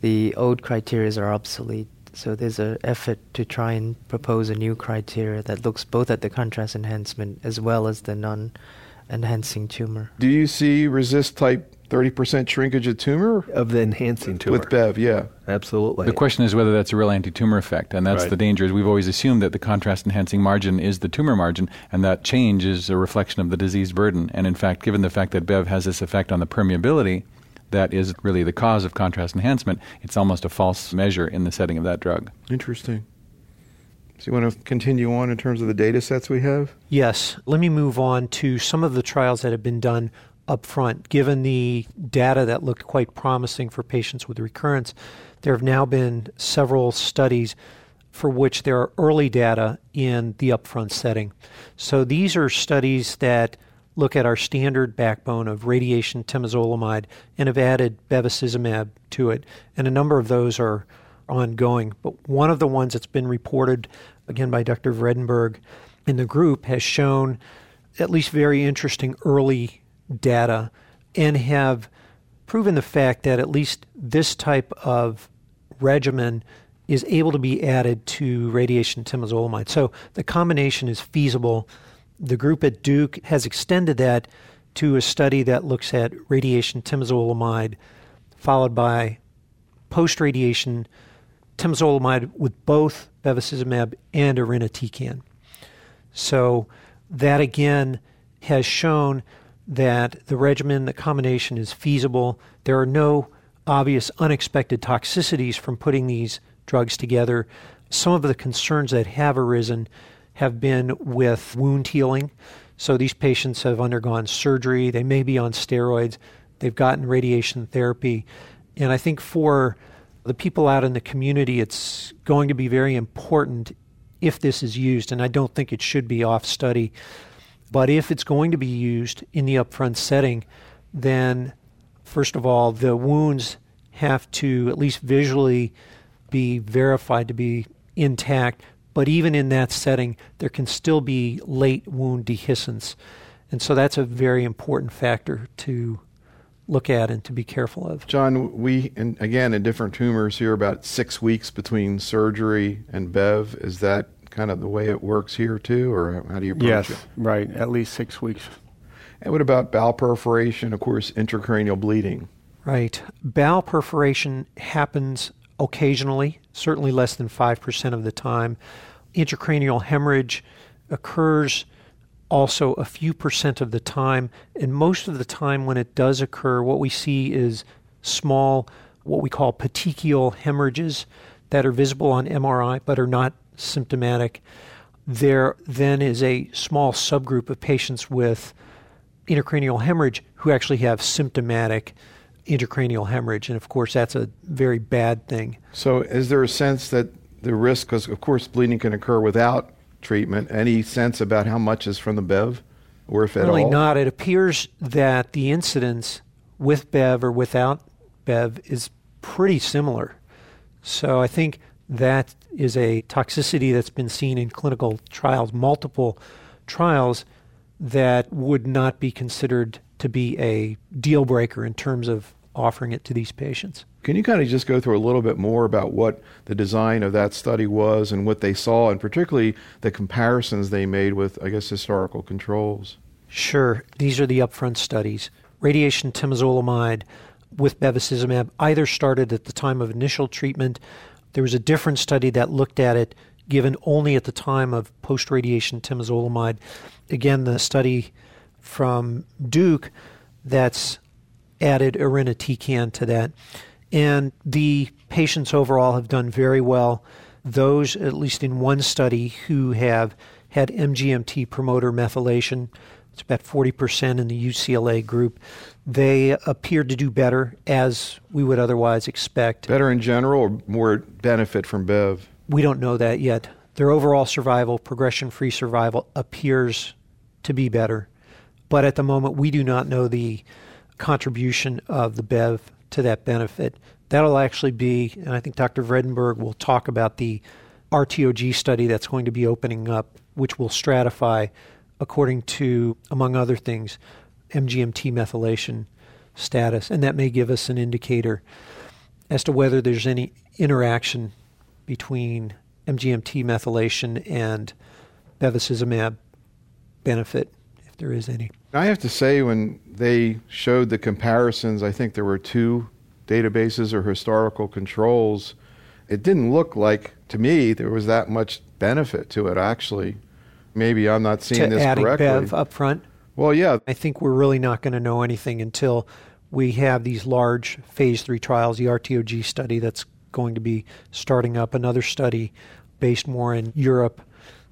the 0.00 0.34
old 0.34 0.62
criteria 0.62 1.12
are 1.20 1.30
obsolete. 1.30 1.88
So 2.14 2.34
there's 2.34 2.58
an 2.58 2.78
effort 2.82 3.18
to 3.34 3.44
try 3.44 3.74
and 3.74 3.96
propose 4.08 4.48
a 4.48 4.54
new 4.54 4.74
criteria 4.74 5.42
that 5.42 5.62
looks 5.66 5.84
both 5.84 6.10
at 6.10 6.22
the 6.22 6.30
contrast 6.30 6.74
enhancement 6.74 7.38
as 7.44 7.60
well 7.60 7.86
as 7.86 8.00
the 8.00 8.16
non-enhancing 8.16 9.68
tumor. 9.68 10.10
Do 10.18 10.26
you 10.26 10.46
see 10.46 10.88
RECIST 10.88 11.36
type 11.36 11.76
30% 11.90 12.48
shrinkage 12.48 12.86
of 12.86 12.96
tumor 12.96 13.44
Of 13.52 13.70
the 13.70 13.82
enhancing 13.82 14.38
tumor. 14.38 14.58
with 14.58 14.70
Bev? 14.70 14.96
Yeah. 14.96 15.24
Absolutely. 15.48 16.06
The 16.06 16.12
question 16.12 16.44
is 16.44 16.54
whether 16.54 16.72
that's 16.72 16.92
a 16.92 16.96
real 16.96 17.10
anti-tumor 17.10 17.58
effect, 17.58 17.92
and 17.92 18.06
that's 18.06 18.22
Right. 18.22 18.30
the 18.30 18.36
danger. 18.36 18.64
Is 18.64 18.72
we've 18.72 18.86
always 18.86 19.08
assumed 19.08 19.42
that 19.42 19.52
the 19.52 19.58
contrast-enhancing 19.58 20.40
margin 20.40 20.78
is 20.80 21.00
the 21.00 21.08
tumor 21.08 21.34
margin, 21.36 21.68
and 21.90 22.04
that 22.04 22.22
change 22.24 22.64
is 22.64 22.88
a 22.88 22.96
reflection 22.96 23.40
of 23.42 23.50
the 23.50 23.56
disease 23.56 23.92
burden. 23.92 24.30
And 24.32 24.46
in 24.46 24.54
fact, 24.54 24.82
given 24.84 25.02
the 25.02 25.10
fact 25.10 25.32
that 25.32 25.44
Bev 25.44 25.66
has 25.66 25.84
this 25.84 26.00
effect 26.00 26.30
on 26.32 26.38
the 26.40 26.46
permeability, 26.46 27.24
that 27.72 27.92
is 27.92 28.14
really 28.22 28.42
the 28.44 28.52
cause 28.52 28.84
of 28.84 28.94
contrast 28.94 29.34
enhancement. 29.34 29.80
It's 30.02 30.16
almost 30.16 30.44
a 30.44 30.48
false 30.48 30.92
measure 30.94 31.26
in 31.26 31.44
the 31.44 31.52
setting 31.52 31.76
of 31.78 31.84
that 31.84 32.00
drug. 32.00 32.30
Interesting. 32.50 33.04
So 34.18 34.30
you 34.30 34.38
want 34.38 34.52
to 34.52 34.58
continue 34.64 35.14
on 35.14 35.30
in 35.30 35.36
terms 35.38 35.62
of 35.62 35.66
the 35.68 35.72
data 35.74 36.00
sets 36.00 36.28
we 36.28 36.42
have? 36.42 36.74
Yes. 36.88 37.38
Let 37.46 37.58
me 37.58 37.68
move 37.70 37.98
on 37.98 38.28
to 38.28 38.58
some 38.58 38.84
of 38.84 38.92
the 38.94 39.02
trials 39.02 39.40
that 39.42 39.50
have 39.52 39.62
been 39.62 39.80
done 39.80 40.10
up 40.50 40.66
front. 40.66 41.08
Given 41.08 41.42
the 41.42 41.86
data 42.10 42.44
that 42.44 42.62
looked 42.62 42.84
quite 42.84 43.14
promising 43.14 43.68
for 43.68 43.82
patients 43.82 44.26
with 44.28 44.38
recurrence, 44.40 44.92
there 45.42 45.54
have 45.54 45.62
now 45.62 45.86
been 45.86 46.26
several 46.36 46.92
studies 46.92 47.54
for 48.10 48.28
which 48.28 48.64
there 48.64 48.78
are 48.78 48.92
early 48.98 49.28
data 49.28 49.78
in 49.94 50.34
the 50.38 50.50
upfront 50.50 50.90
setting. 50.90 51.32
So 51.76 52.04
these 52.04 52.36
are 52.36 52.48
studies 52.48 53.16
that 53.16 53.56
look 53.94 54.16
at 54.16 54.26
our 54.26 54.36
standard 54.36 54.96
backbone 54.96 55.46
of 55.46 55.66
radiation 55.66 56.24
temozolomide 56.24 57.04
and 57.38 57.46
have 57.46 57.58
added 57.58 57.98
bevacizumab 58.08 58.88
to 59.10 59.30
it. 59.30 59.46
And 59.76 59.86
a 59.86 59.92
number 59.92 60.18
of 60.18 60.28
those 60.28 60.58
are 60.58 60.84
ongoing. 61.28 61.92
But 62.02 62.28
one 62.28 62.50
of 62.50 62.58
the 62.58 62.66
ones 62.66 62.94
that's 62.94 63.06
been 63.06 63.28
reported, 63.28 63.86
again 64.26 64.50
by 64.50 64.64
Dr. 64.64 64.92
Vredenburgh 64.92 65.56
in 66.06 66.16
the 66.16 66.26
group, 66.26 66.64
has 66.64 66.82
shown 66.82 67.38
at 68.00 68.10
least 68.10 68.30
very 68.30 68.64
interesting 68.64 69.14
early 69.24 69.80
data 70.18 70.70
and 71.14 71.36
have 71.36 71.88
proven 72.46 72.74
the 72.74 72.82
fact 72.82 73.22
that 73.22 73.38
at 73.38 73.48
least 73.48 73.86
this 73.94 74.34
type 74.34 74.72
of 74.84 75.28
regimen 75.80 76.42
is 76.88 77.04
able 77.08 77.30
to 77.32 77.38
be 77.38 77.62
added 77.62 78.04
to 78.04 78.50
radiation 78.50 79.04
temozolomide. 79.04 79.68
So 79.68 79.92
the 80.14 80.24
combination 80.24 80.88
is 80.88 81.00
feasible. 81.00 81.68
The 82.18 82.36
group 82.36 82.64
at 82.64 82.82
Duke 82.82 83.24
has 83.24 83.46
extended 83.46 83.96
that 83.98 84.26
to 84.74 84.96
a 84.96 85.00
study 85.00 85.42
that 85.44 85.64
looks 85.64 85.94
at 85.94 86.12
radiation 86.28 86.82
temozolomide 86.82 87.76
followed 88.36 88.74
by 88.74 89.18
post 89.90 90.20
radiation 90.20 90.86
temozolomide 91.58 92.30
with 92.36 92.64
both 92.64 93.08
bevacizumab 93.22 93.94
and 94.14 94.38
irinotecan. 94.38 95.20
So 96.12 96.66
that 97.10 97.40
again 97.40 98.00
has 98.42 98.64
shown 98.64 99.22
that 99.70 100.26
the 100.26 100.36
regimen, 100.36 100.84
the 100.84 100.92
combination 100.92 101.56
is 101.56 101.72
feasible. 101.72 102.40
There 102.64 102.78
are 102.78 102.86
no 102.86 103.28
obvious 103.66 104.10
unexpected 104.18 104.82
toxicities 104.82 105.56
from 105.56 105.76
putting 105.76 106.08
these 106.08 106.40
drugs 106.66 106.96
together. 106.96 107.46
Some 107.88 108.12
of 108.12 108.22
the 108.22 108.34
concerns 108.34 108.90
that 108.90 109.06
have 109.06 109.38
arisen 109.38 109.88
have 110.34 110.60
been 110.60 110.96
with 110.98 111.54
wound 111.56 111.88
healing. 111.88 112.32
So 112.76 112.96
these 112.96 113.14
patients 113.14 113.62
have 113.62 113.80
undergone 113.80 114.26
surgery, 114.26 114.90
they 114.90 115.04
may 115.04 115.22
be 115.22 115.38
on 115.38 115.52
steroids, 115.52 116.16
they've 116.58 116.74
gotten 116.74 117.06
radiation 117.06 117.66
therapy. 117.66 118.26
And 118.76 118.90
I 118.90 118.96
think 118.96 119.20
for 119.20 119.76
the 120.24 120.34
people 120.34 120.66
out 120.66 120.82
in 120.82 120.94
the 120.94 121.00
community, 121.00 121.60
it's 121.60 122.12
going 122.24 122.48
to 122.48 122.54
be 122.54 122.68
very 122.68 122.96
important 122.96 123.76
if 124.20 124.38
this 124.38 124.62
is 124.62 124.76
used, 124.76 125.12
and 125.12 125.22
I 125.22 125.28
don't 125.28 125.54
think 125.54 125.72
it 125.72 125.80
should 125.80 126.08
be 126.08 126.24
off 126.24 126.44
study. 126.44 126.92
But 127.70 127.88
if 127.88 128.10
it's 128.10 128.24
going 128.24 128.50
to 128.50 128.56
be 128.56 128.66
used 128.66 129.24
in 129.32 129.46
the 129.46 129.56
upfront 129.56 129.96
setting, 129.96 130.44
then 130.92 131.52
first 132.02 132.36
of 132.36 132.44
all, 132.44 132.72
the 132.72 132.96
wounds 132.96 133.56
have 133.92 134.30
to 134.32 134.68
at 134.68 134.78
least 134.78 135.00
visually 135.00 135.72
be 136.30 136.58
verified 136.58 137.28
to 137.28 137.34
be 137.34 137.66
intact. 137.96 138.62
But 138.92 139.08
even 139.08 139.34
in 139.34 139.50
that 139.50 139.70
setting, 139.70 140.16
there 140.38 140.48
can 140.48 140.66
still 140.66 141.00
be 141.00 141.40
late 141.44 141.86
wound 141.86 142.26
dehiscence. 142.26 142.96
And 143.52 143.60
so 143.60 143.74
that's 143.74 143.98
a 143.98 144.04
very 144.04 144.44
important 144.44 144.92
factor 144.92 145.48
to 145.58 146.00
look 146.66 146.88
at 146.88 147.10
and 147.10 147.22
to 147.24 147.32
be 147.32 147.44
careful 147.44 147.86
of. 147.86 148.06
John, 148.06 148.56
we, 148.58 148.92
and 148.96 149.20
again, 149.20 149.52
in 149.52 149.62
different 149.62 149.92
tumors, 149.94 150.38
hear 150.38 150.52
about 150.52 150.84
six 150.84 151.20
weeks 151.20 151.50
between 151.50 151.98
surgery 151.98 152.84
and 152.92 153.12
Bev. 153.12 153.56
Is 153.60 153.80
that 153.80 154.08
kind 154.30 154.50
of 154.50 154.60
the 154.60 154.68
way 154.68 154.88
it 154.88 155.02
works 155.02 155.34
here 155.36 155.58
too, 155.58 155.92
or 155.92 156.24
how 156.30 156.38
do 156.38 156.46
you 156.46 156.52
approach 156.52 156.68
Yes, 156.68 156.90
it? 156.90 156.98
right. 157.16 157.50
At 157.52 157.68
least 157.70 157.92
six 157.94 158.22
weeks. 158.22 158.42
And 159.22 159.32
what 159.32 159.40
about 159.40 159.70
bowel 159.70 159.92
perforation? 159.92 160.72
Of 160.72 160.80
course, 160.80 161.10
intracranial 161.12 161.78
bleeding. 161.78 162.28
Right. 162.64 163.02
Bowel 163.22 163.62
perforation 163.62 164.46
happens 164.56 165.32
occasionally, 165.58 166.38
certainly 166.52 166.92
less 166.92 167.14
than 167.16 167.28
5% 167.28 167.92
of 167.92 168.04
the 168.04 168.12
time. 168.12 168.56
Intracranial 169.14 169.82
hemorrhage 169.82 170.42
occurs 170.88 171.64
also 172.30 172.74
a 172.74 172.84
few 172.84 173.12
percent 173.12 173.60
of 173.60 173.72
the 173.72 173.80
time. 173.80 174.30
And 174.58 174.72
most 174.72 175.08
of 175.08 175.18
the 175.18 175.24
time, 175.24 175.66
when 175.66 175.76
it 175.76 175.94
does 175.94 176.20
occur, 176.20 176.62
what 176.62 176.78
we 176.78 176.88
see 176.88 177.32
is 177.32 177.64
small, 178.02 178.68
what 179.02 179.20
we 179.20 179.28
call 179.28 179.52
petechial 179.52 180.34
hemorrhages 180.34 181.06
that 181.50 181.66
are 181.66 181.72
visible 181.72 182.10
on 182.12 182.26
MRI 182.26 182.80
but 182.84 182.98
are 182.98 183.06
not 183.06 183.32
symptomatic. 183.60 184.42
There 185.06 185.56
then 185.66 186.02
is 186.02 186.22
a 186.22 186.50
small 186.52 186.92
subgroup 186.92 187.50
of 187.50 187.60
patients 187.60 188.10
with 188.10 188.54
intracranial 189.26 189.82
hemorrhage 189.82 190.22
who 190.36 190.50
actually 190.50 190.78
have 190.78 191.00
symptomatic 191.02 191.94
intracranial 192.46 193.08
hemorrhage. 193.08 193.48
And 193.48 193.56
of 193.56 193.68
course, 193.68 193.92
that's 193.92 194.14
a 194.14 194.28
very 194.44 194.78
bad 194.78 195.26
thing. 195.28 195.56
So, 195.72 196.00
is 196.00 196.28
there 196.28 196.42
a 196.42 196.48
sense 196.48 196.88
that 196.88 197.08
the 197.42 197.54
risk, 197.54 197.86
because 197.86 198.08
of 198.08 198.20
course 198.20 198.46
bleeding 198.48 198.78
can 198.78 198.92
occur 198.92 199.20
without 199.20 199.72
treatment, 200.02 200.50
any 200.50 200.82
sense 200.82 201.20
about 201.20 201.46
how 201.46 201.58
much 201.58 201.86
is 201.86 201.98
from 201.98 202.16
the 202.16 202.22
Bev, 202.22 202.62
or 203.08 203.24
if 203.24 203.36
at 203.36 203.46
really 203.46 203.64
all? 203.64 203.70
not. 203.70 203.96
It 203.96 204.06
appears 204.06 204.68
that 204.80 205.32
the 205.32 205.50
incidence 205.50 206.22
with 206.58 206.90
Bev 206.90 207.24
or 207.24 207.32
without 207.32 207.80
Bev 208.24 208.60
is 208.64 208.90
pretty 209.22 209.58
similar. 209.58 210.16
So 210.82 211.20
I 211.20 211.26
think 211.26 211.58
that 211.88 212.34
is 212.56 212.76
a 212.76 213.02
toxicity 213.02 213.72
that's 213.72 213.90
been 213.90 214.08
seen 214.08 214.38
in 214.38 214.50
clinical 214.50 215.00
trials, 215.08 215.52
multiple 215.52 216.18
trials, 216.66 217.24
that 217.78 218.32
would 218.32 218.66
not 218.66 219.00
be 219.00 219.10
considered 219.10 219.78
to 219.98 220.08
be 220.08 220.38
a 220.38 220.76
deal 220.98 221.24
breaker 221.24 221.64
in 221.64 221.74
terms 221.74 222.08
of 222.08 222.34
offering 222.54 222.92
it 222.92 223.04
to 223.04 223.14
these 223.14 223.32
patients. 223.32 223.84
Can 224.02 224.16
you 224.16 224.22
kind 224.22 224.40
of 224.40 224.48
just 224.48 224.66
go 224.66 224.80
through 224.80 224.96
a 224.96 225.00
little 225.00 225.22
bit 225.22 225.38
more 225.38 225.64
about 225.64 225.92
what 225.92 226.22
the 226.46 226.54
design 226.54 227.02
of 227.02 227.12
that 227.12 227.34
study 227.34 227.66
was 227.66 228.12
and 228.12 228.26
what 228.26 228.40
they 228.40 228.54
saw, 228.54 228.90
and 228.90 229.00
particularly 229.00 229.54
the 229.82 229.90
comparisons 229.90 230.70
they 230.70 230.86
made 230.86 231.14
with, 231.14 231.42
I 231.42 231.50
guess, 231.50 231.68
historical 231.68 232.22
controls? 232.22 232.96
Sure. 233.28 233.84
These 233.98 234.18
are 234.18 234.26
the 234.26 234.40
upfront 234.40 234.76
studies. 234.76 235.30
Radiation 235.60 236.12
temozolomide 236.12 237.02
with 237.56 237.78
bevacizumab 237.78 238.50
either 238.58 238.86
started 238.86 239.32
at 239.32 239.44
the 239.44 239.52
time 239.52 239.80
of 239.80 239.90
initial 239.90 240.28
treatment. 240.28 240.80
There 241.32 241.42
was 241.42 241.54
a 241.54 241.58
different 241.58 241.98
study 241.98 242.30
that 242.30 242.50
looked 242.50 242.80
at 242.80 242.96
it 242.96 243.14
given 243.48 243.76
only 243.82 244.16
at 244.16 244.24
the 244.24 244.32
time 244.32 244.72
of 244.72 244.92
post 245.02 245.30
radiation 245.30 245.80
temozolomide. 245.80 246.58
Again, 247.10 247.44
the 247.44 247.58
study 247.58 248.12
from 248.60 249.24
Duke 249.46 249.90
that's 250.44 250.98
added 251.60 251.94
irinotecan 251.94 252.92
to 252.92 253.06
that. 253.06 253.32
And 253.92 254.32
the 254.44 254.88
patients 255.08 255.52
overall 255.52 255.94
have 255.94 256.08
done 256.08 256.30
very 256.30 256.60
well. 256.60 257.04
Those, 257.44 257.96
at 257.96 258.12
least 258.12 258.44
in 258.44 258.60
one 258.60 258.80
study, 258.82 259.28
who 259.46 259.72
have 259.72 260.14
had 260.50 260.68
MGMT 260.68 261.50
promoter 261.50 261.92
methylation, 261.92 262.68
it's 263.12 263.22
about 263.22 263.42
40% 263.42 264.20
in 264.20 264.28
the 264.28 264.48
UCLA 264.48 265.04
group, 265.04 265.40
they 265.92 266.30
appear 266.46 266.84
to 266.84 266.96
do 266.96 267.10
better 267.10 267.56
as 267.66 268.20
we 268.30 268.44
would 268.44 268.58
otherwise 268.58 269.08
expect. 269.08 269.66
Better 269.68 269.90
in 269.90 270.00
general 270.00 270.42
or 270.42 270.58
more 270.66 270.98
benefit 270.98 271.66
from 271.66 271.84
Bev? 271.84 272.28
We 272.48 272.62
don't 272.62 272.80
know 272.80 272.96
that 272.96 273.20
yet. 273.20 273.48
Their 273.74 273.90
overall 273.90 274.26
survival, 274.26 274.78
progression 274.78 275.30
free 275.30 275.50
survival, 275.50 276.08
appears 276.14 276.94
to 277.44 277.52
be 277.52 277.68
better. 277.68 278.08
But 278.68 278.84
at 278.84 278.94
the 278.94 279.02
moment, 279.02 279.36
we 279.36 279.50
do 279.50 279.64
not 279.64 279.88
know 279.88 280.06
the 280.06 280.42
contribution 280.98 281.80
of 281.88 282.16
the 282.16 282.22
BEV 282.22 282.60
to 282.90 283.02
that 283.02 283.24
benefit. 283.24 283.74
That'll 284.10 284.38
actually 284.38 284.72
be, 284.72 285.12
and 285.16 285.30
I 285.30 285.40
think 285.40 285.56
Dr. 285.56 285.82
Vredenburgh 285.82 286.36
will 286.36 286.52
talk 286.54 286.88
about 286.88 287.16
the 287.16 287.40
RTOG 287.90 288.54
study 288.54 288.86
that's 288.86 289.06
going 289.06 289.24
to 289.24 289.32
be 289.32 289.46
opening 289.46 289.88
up, 289.88 290.18
which 290.34 290.58
will 290.58 290.68
stratify 290.68 291.50
according 292.00 292.42
to, 292.42 292.96
among 293.10 293.36
other 293.36 293.56
things, 293.56 293.98
MGMT 294.52 295.12
methylation 295.12 295.86
status. 296.34 296.90
And 296.90 297.02
that 297.02 297.14
may 297.14 297.30
give 297.30 297.50
us 297.50 297.68
an 297.68 297.78
indicator 297.78 298.42
as 299.28 299.44
to 299.44 299.52
whether 299.52 299.80
there's 299.80 300.06
any 300.06 300.32
interaction 300.58 301.32
between 301.86 302.54
MGMT 302.86 303.44
methylation 303.44 304.28
and 304.28 304.72
bevacizumab 305.40 306.16
benefit, 307.04 307.52
if 307.86 307.96
there 307.96 308.12
is 308.12 308.28
any. 308.28 308.50
I 308.72 308.84
have 308.86 308.98
to 309.00 309.08
say, 309.08 309.42
when 309.42 309.80
they 309.86 310.38
showed 310.48 310.90
the 310.90 310.98
comparisons, 310.98 311.82
I 311.82 311.92
think 311.92 312.14
there 312.14 312.24
were 312.24 312.38
two 312.38 312.88
databases 313.26 313.92
or 313.92 314.02
historical 314.02 314.68
controls. 314.68 315.54
It 316.08 316.22
didn't 316.22 316.52
look 316.52 316.76
like, 316.76 317.14
to 317.28 317.38
me, 317.38 317.72
there 317.72 317.90
was 317.90 318.06
that 318.06 318.28
much 318.28 318.60
benefit 318.78 319.30
to 319.30 319.48
it, 319.48 319.56
actually. 319.56 320.16
Maybe 320.74 321.08
I'm 321.08 321.22
not 321.22 321.42
seeing 321.42 321.70
to 321.70 321.76
this 321.76 321.82
adding 321.82 322.04
correctly. 322.04 322.26
Bev 322.26 322.54
up 322.54 322.72
front. 322.72 323.04
Well, 323.40 323.54
yeah. 323.54 323.78
I 323.88 323.94
think 323.94 324.20
we're 324.20 324.34
really 324.34 324.58
not 324.58 324.82
going 324.82 324.92
to 324.92 325.00
know 325.00 325.22
anything 325.22 325.62
until 325.62 326.06
we 326.50 326.72
have 326.72 327.04
these 327.04 327.24
large 327.24 327.78
phase 327.84 328.20
three 328.20 328.38
trials, 328.38 328.76
the 328.76 328.84
RTOG 328.84 329.42
study 329.46 329.78
that's 329.78 330.04
going 330.30 330.56
to 330.56 330.60
be 330.60 330.84
starting 331.10 331.56
up, 331.56 331.72
another 331.72 332.02
study 332.02 332.52
based 332.98 333.26
more 333.26 333.54
in 333.54 333.72
Europe. 333.74 334.20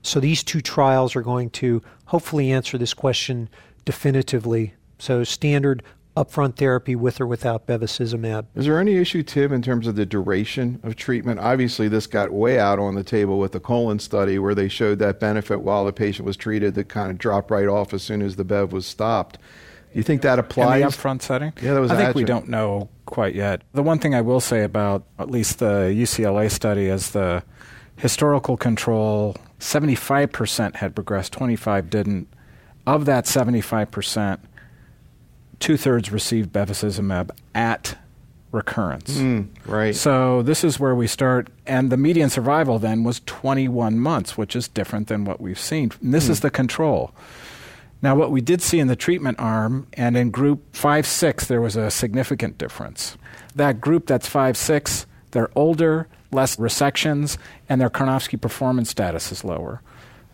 So 0.03 0.21
these 0.21 0.43
two 0.43 0.61
trials 0.61 1.17
are 1.17 1.23
going 1.23 1.49
to 1.53 1.83
hopefully 2.05 2.53
answer 2.53 2.77
this 2.77 2.93
question 2.93 3.49
definitively. 3.87 4.75
So 4.99 5.25
standard 5.25 5.83
upfront 6.25 6.57
therapy 6.57 6.97
with 6.97 7.21
or 7.21 7.27
without 7.27 7.67
bevacizumab. 7.67 8.47
Is 8.55 8.67
there 8.67 8.79
any 8.79 8.97
issue, 8.97 9.23
Tim, 9.23 9.53
in 9.53 9.63
terms 9.63 9.87
of 9.87 9.97
the 9.97 10.07
duration 10.07 10.81
of 10.83 10.97
treatment? 10.97 11.41
Obviously, 11.41 11.89
this 11.89 12.07
got 12.07 12.33
way 12.33 12.59
out 12.59 12.79
on 12.79 12.95
the 12.95 13.05
table 13.05 13.39
with 13.39 13.53
the 13.53 13.61
colon 13.61 13.99
study 13.99 14.39
where 14.39 14.55
they 14.55 14.69
showed 14.69 14.99
that 14.99 15.21
benefit 15.21 15.61
while 15.61 15.85
the 15.85 15.93
patient 15.93 16.27
was 16.27 16.37
treated 16.37 16.75
that 16.75 16.89
kind 16.89 17.11
of 17.11 17.19
dropped 17.19 17.51
right 17.51 17.69
off 17.69 17.95
as 17.95 18.03
soon 18.03 18.23
as 18.23 18.37
the 18.37 18.45
bev 18.45 18.73
was 18.73 18.87
stopped. 18.87 19.39
Do 19.93 19.99
you 19.99 20.03
think 20.03 20.23
that 20.23 20.39
applies? 20.39 20.83
In 20.83 20.89
the 20.89 20.95
upfront 20.95 21.23
setting? 21.23 21.53
Yeah, 21.63 21.75
that 21.75 21.81
was 21.81 21.91
I 21.91 21.97
think 21.97 22.15
we 22.15 22.25
don't 22.25 22.49
know 22.49 22.89
quite 23.07 23.35
yet. 23.35 23.63
The 23.73 23.83
one 23.83 23.99
thing 23.99 24.15
I 24.15 24.21
will 24.21 24.41
say 24.41 24.63
about 24.63 25.05
at 25.19 25.31
least 25.31 25.61
the 25.61 25.95
UCLA 25.97 26.51
study 26.51 26.87
is 26.87 27.13
the 27.13 27.43
historical 27.97 28.57
control 28.57 29.35
75% 29.61 30.77
had 30.77 30.95
progressed, 30.95 31.33
25 31.33 31.91
didn't. 31.91 32.29
Of 32.87 33.05
that 33.05 33.25
75%, 33.27 34.39
two 35.61 35.77
thirds 35.77 36.11
received 36.11 36.53
bevacizumab 36.53 37.31
at 37.55 37.97
recurrence. 38.53 39.19
Mm, 39.19 39.49
right. 39.67 39.95
So 39.95 40.43
this 40.43 40.65
is 40.65 40.81
where 40.81 40.95
we 40.95 41.07
start, 41.07 41.49
and 41.67 41.91
the 41.91 41.97
median 41.97 42.31
survival 42.31 42.79
then 42.79 43.05
was 43.05 43.21
21 43.27 43.99
months, 43.99 44.39
which 44.39 44.57
is 44.57 44.69
different 44.69 45.09
than 45.09 45.25
what 45.25 45.41
we've 45.41 45.59
seen. 45.59 45.93
And 46.03 46.15
this 46.15 46.29
is 46.29 46.41
the 46.41 46.51
control. 46.51 47.13
Now, 48.01 48.15
what 48.15 48.31
we 48.31 48.41
did 48.41 48.63
see 48.63 48.79
in 48.79 48.87
the 48.87 48.97
treatment 48.97 49.39
arm 49.41 49.89
and 49.95 50.17
in 50.17 50.31
group 50.31 50.75
5 50.75 51.07
6, 51.07 51.47
there 51.47 51.61
was 51.61 51.77
a 51.77 51.91
significant 51.91 52.57
difference. 52.57 53.17
That 53.55 53.81
group 53.81 54.07
that's 54.07 54.29
5 54.29 54.57
6, 54.57 55.07
they're 55.33 55.51
older, 55.57 56.07
less 56.31 56.57
resections, 56.57 57.39
and 57.69 57.81
their 57.81 57.91
Karnofsky 57.91 58.41
performance 58.41 58.91
status 58.91 59.33
is 59.33 59.45
lower. 59.45 59.83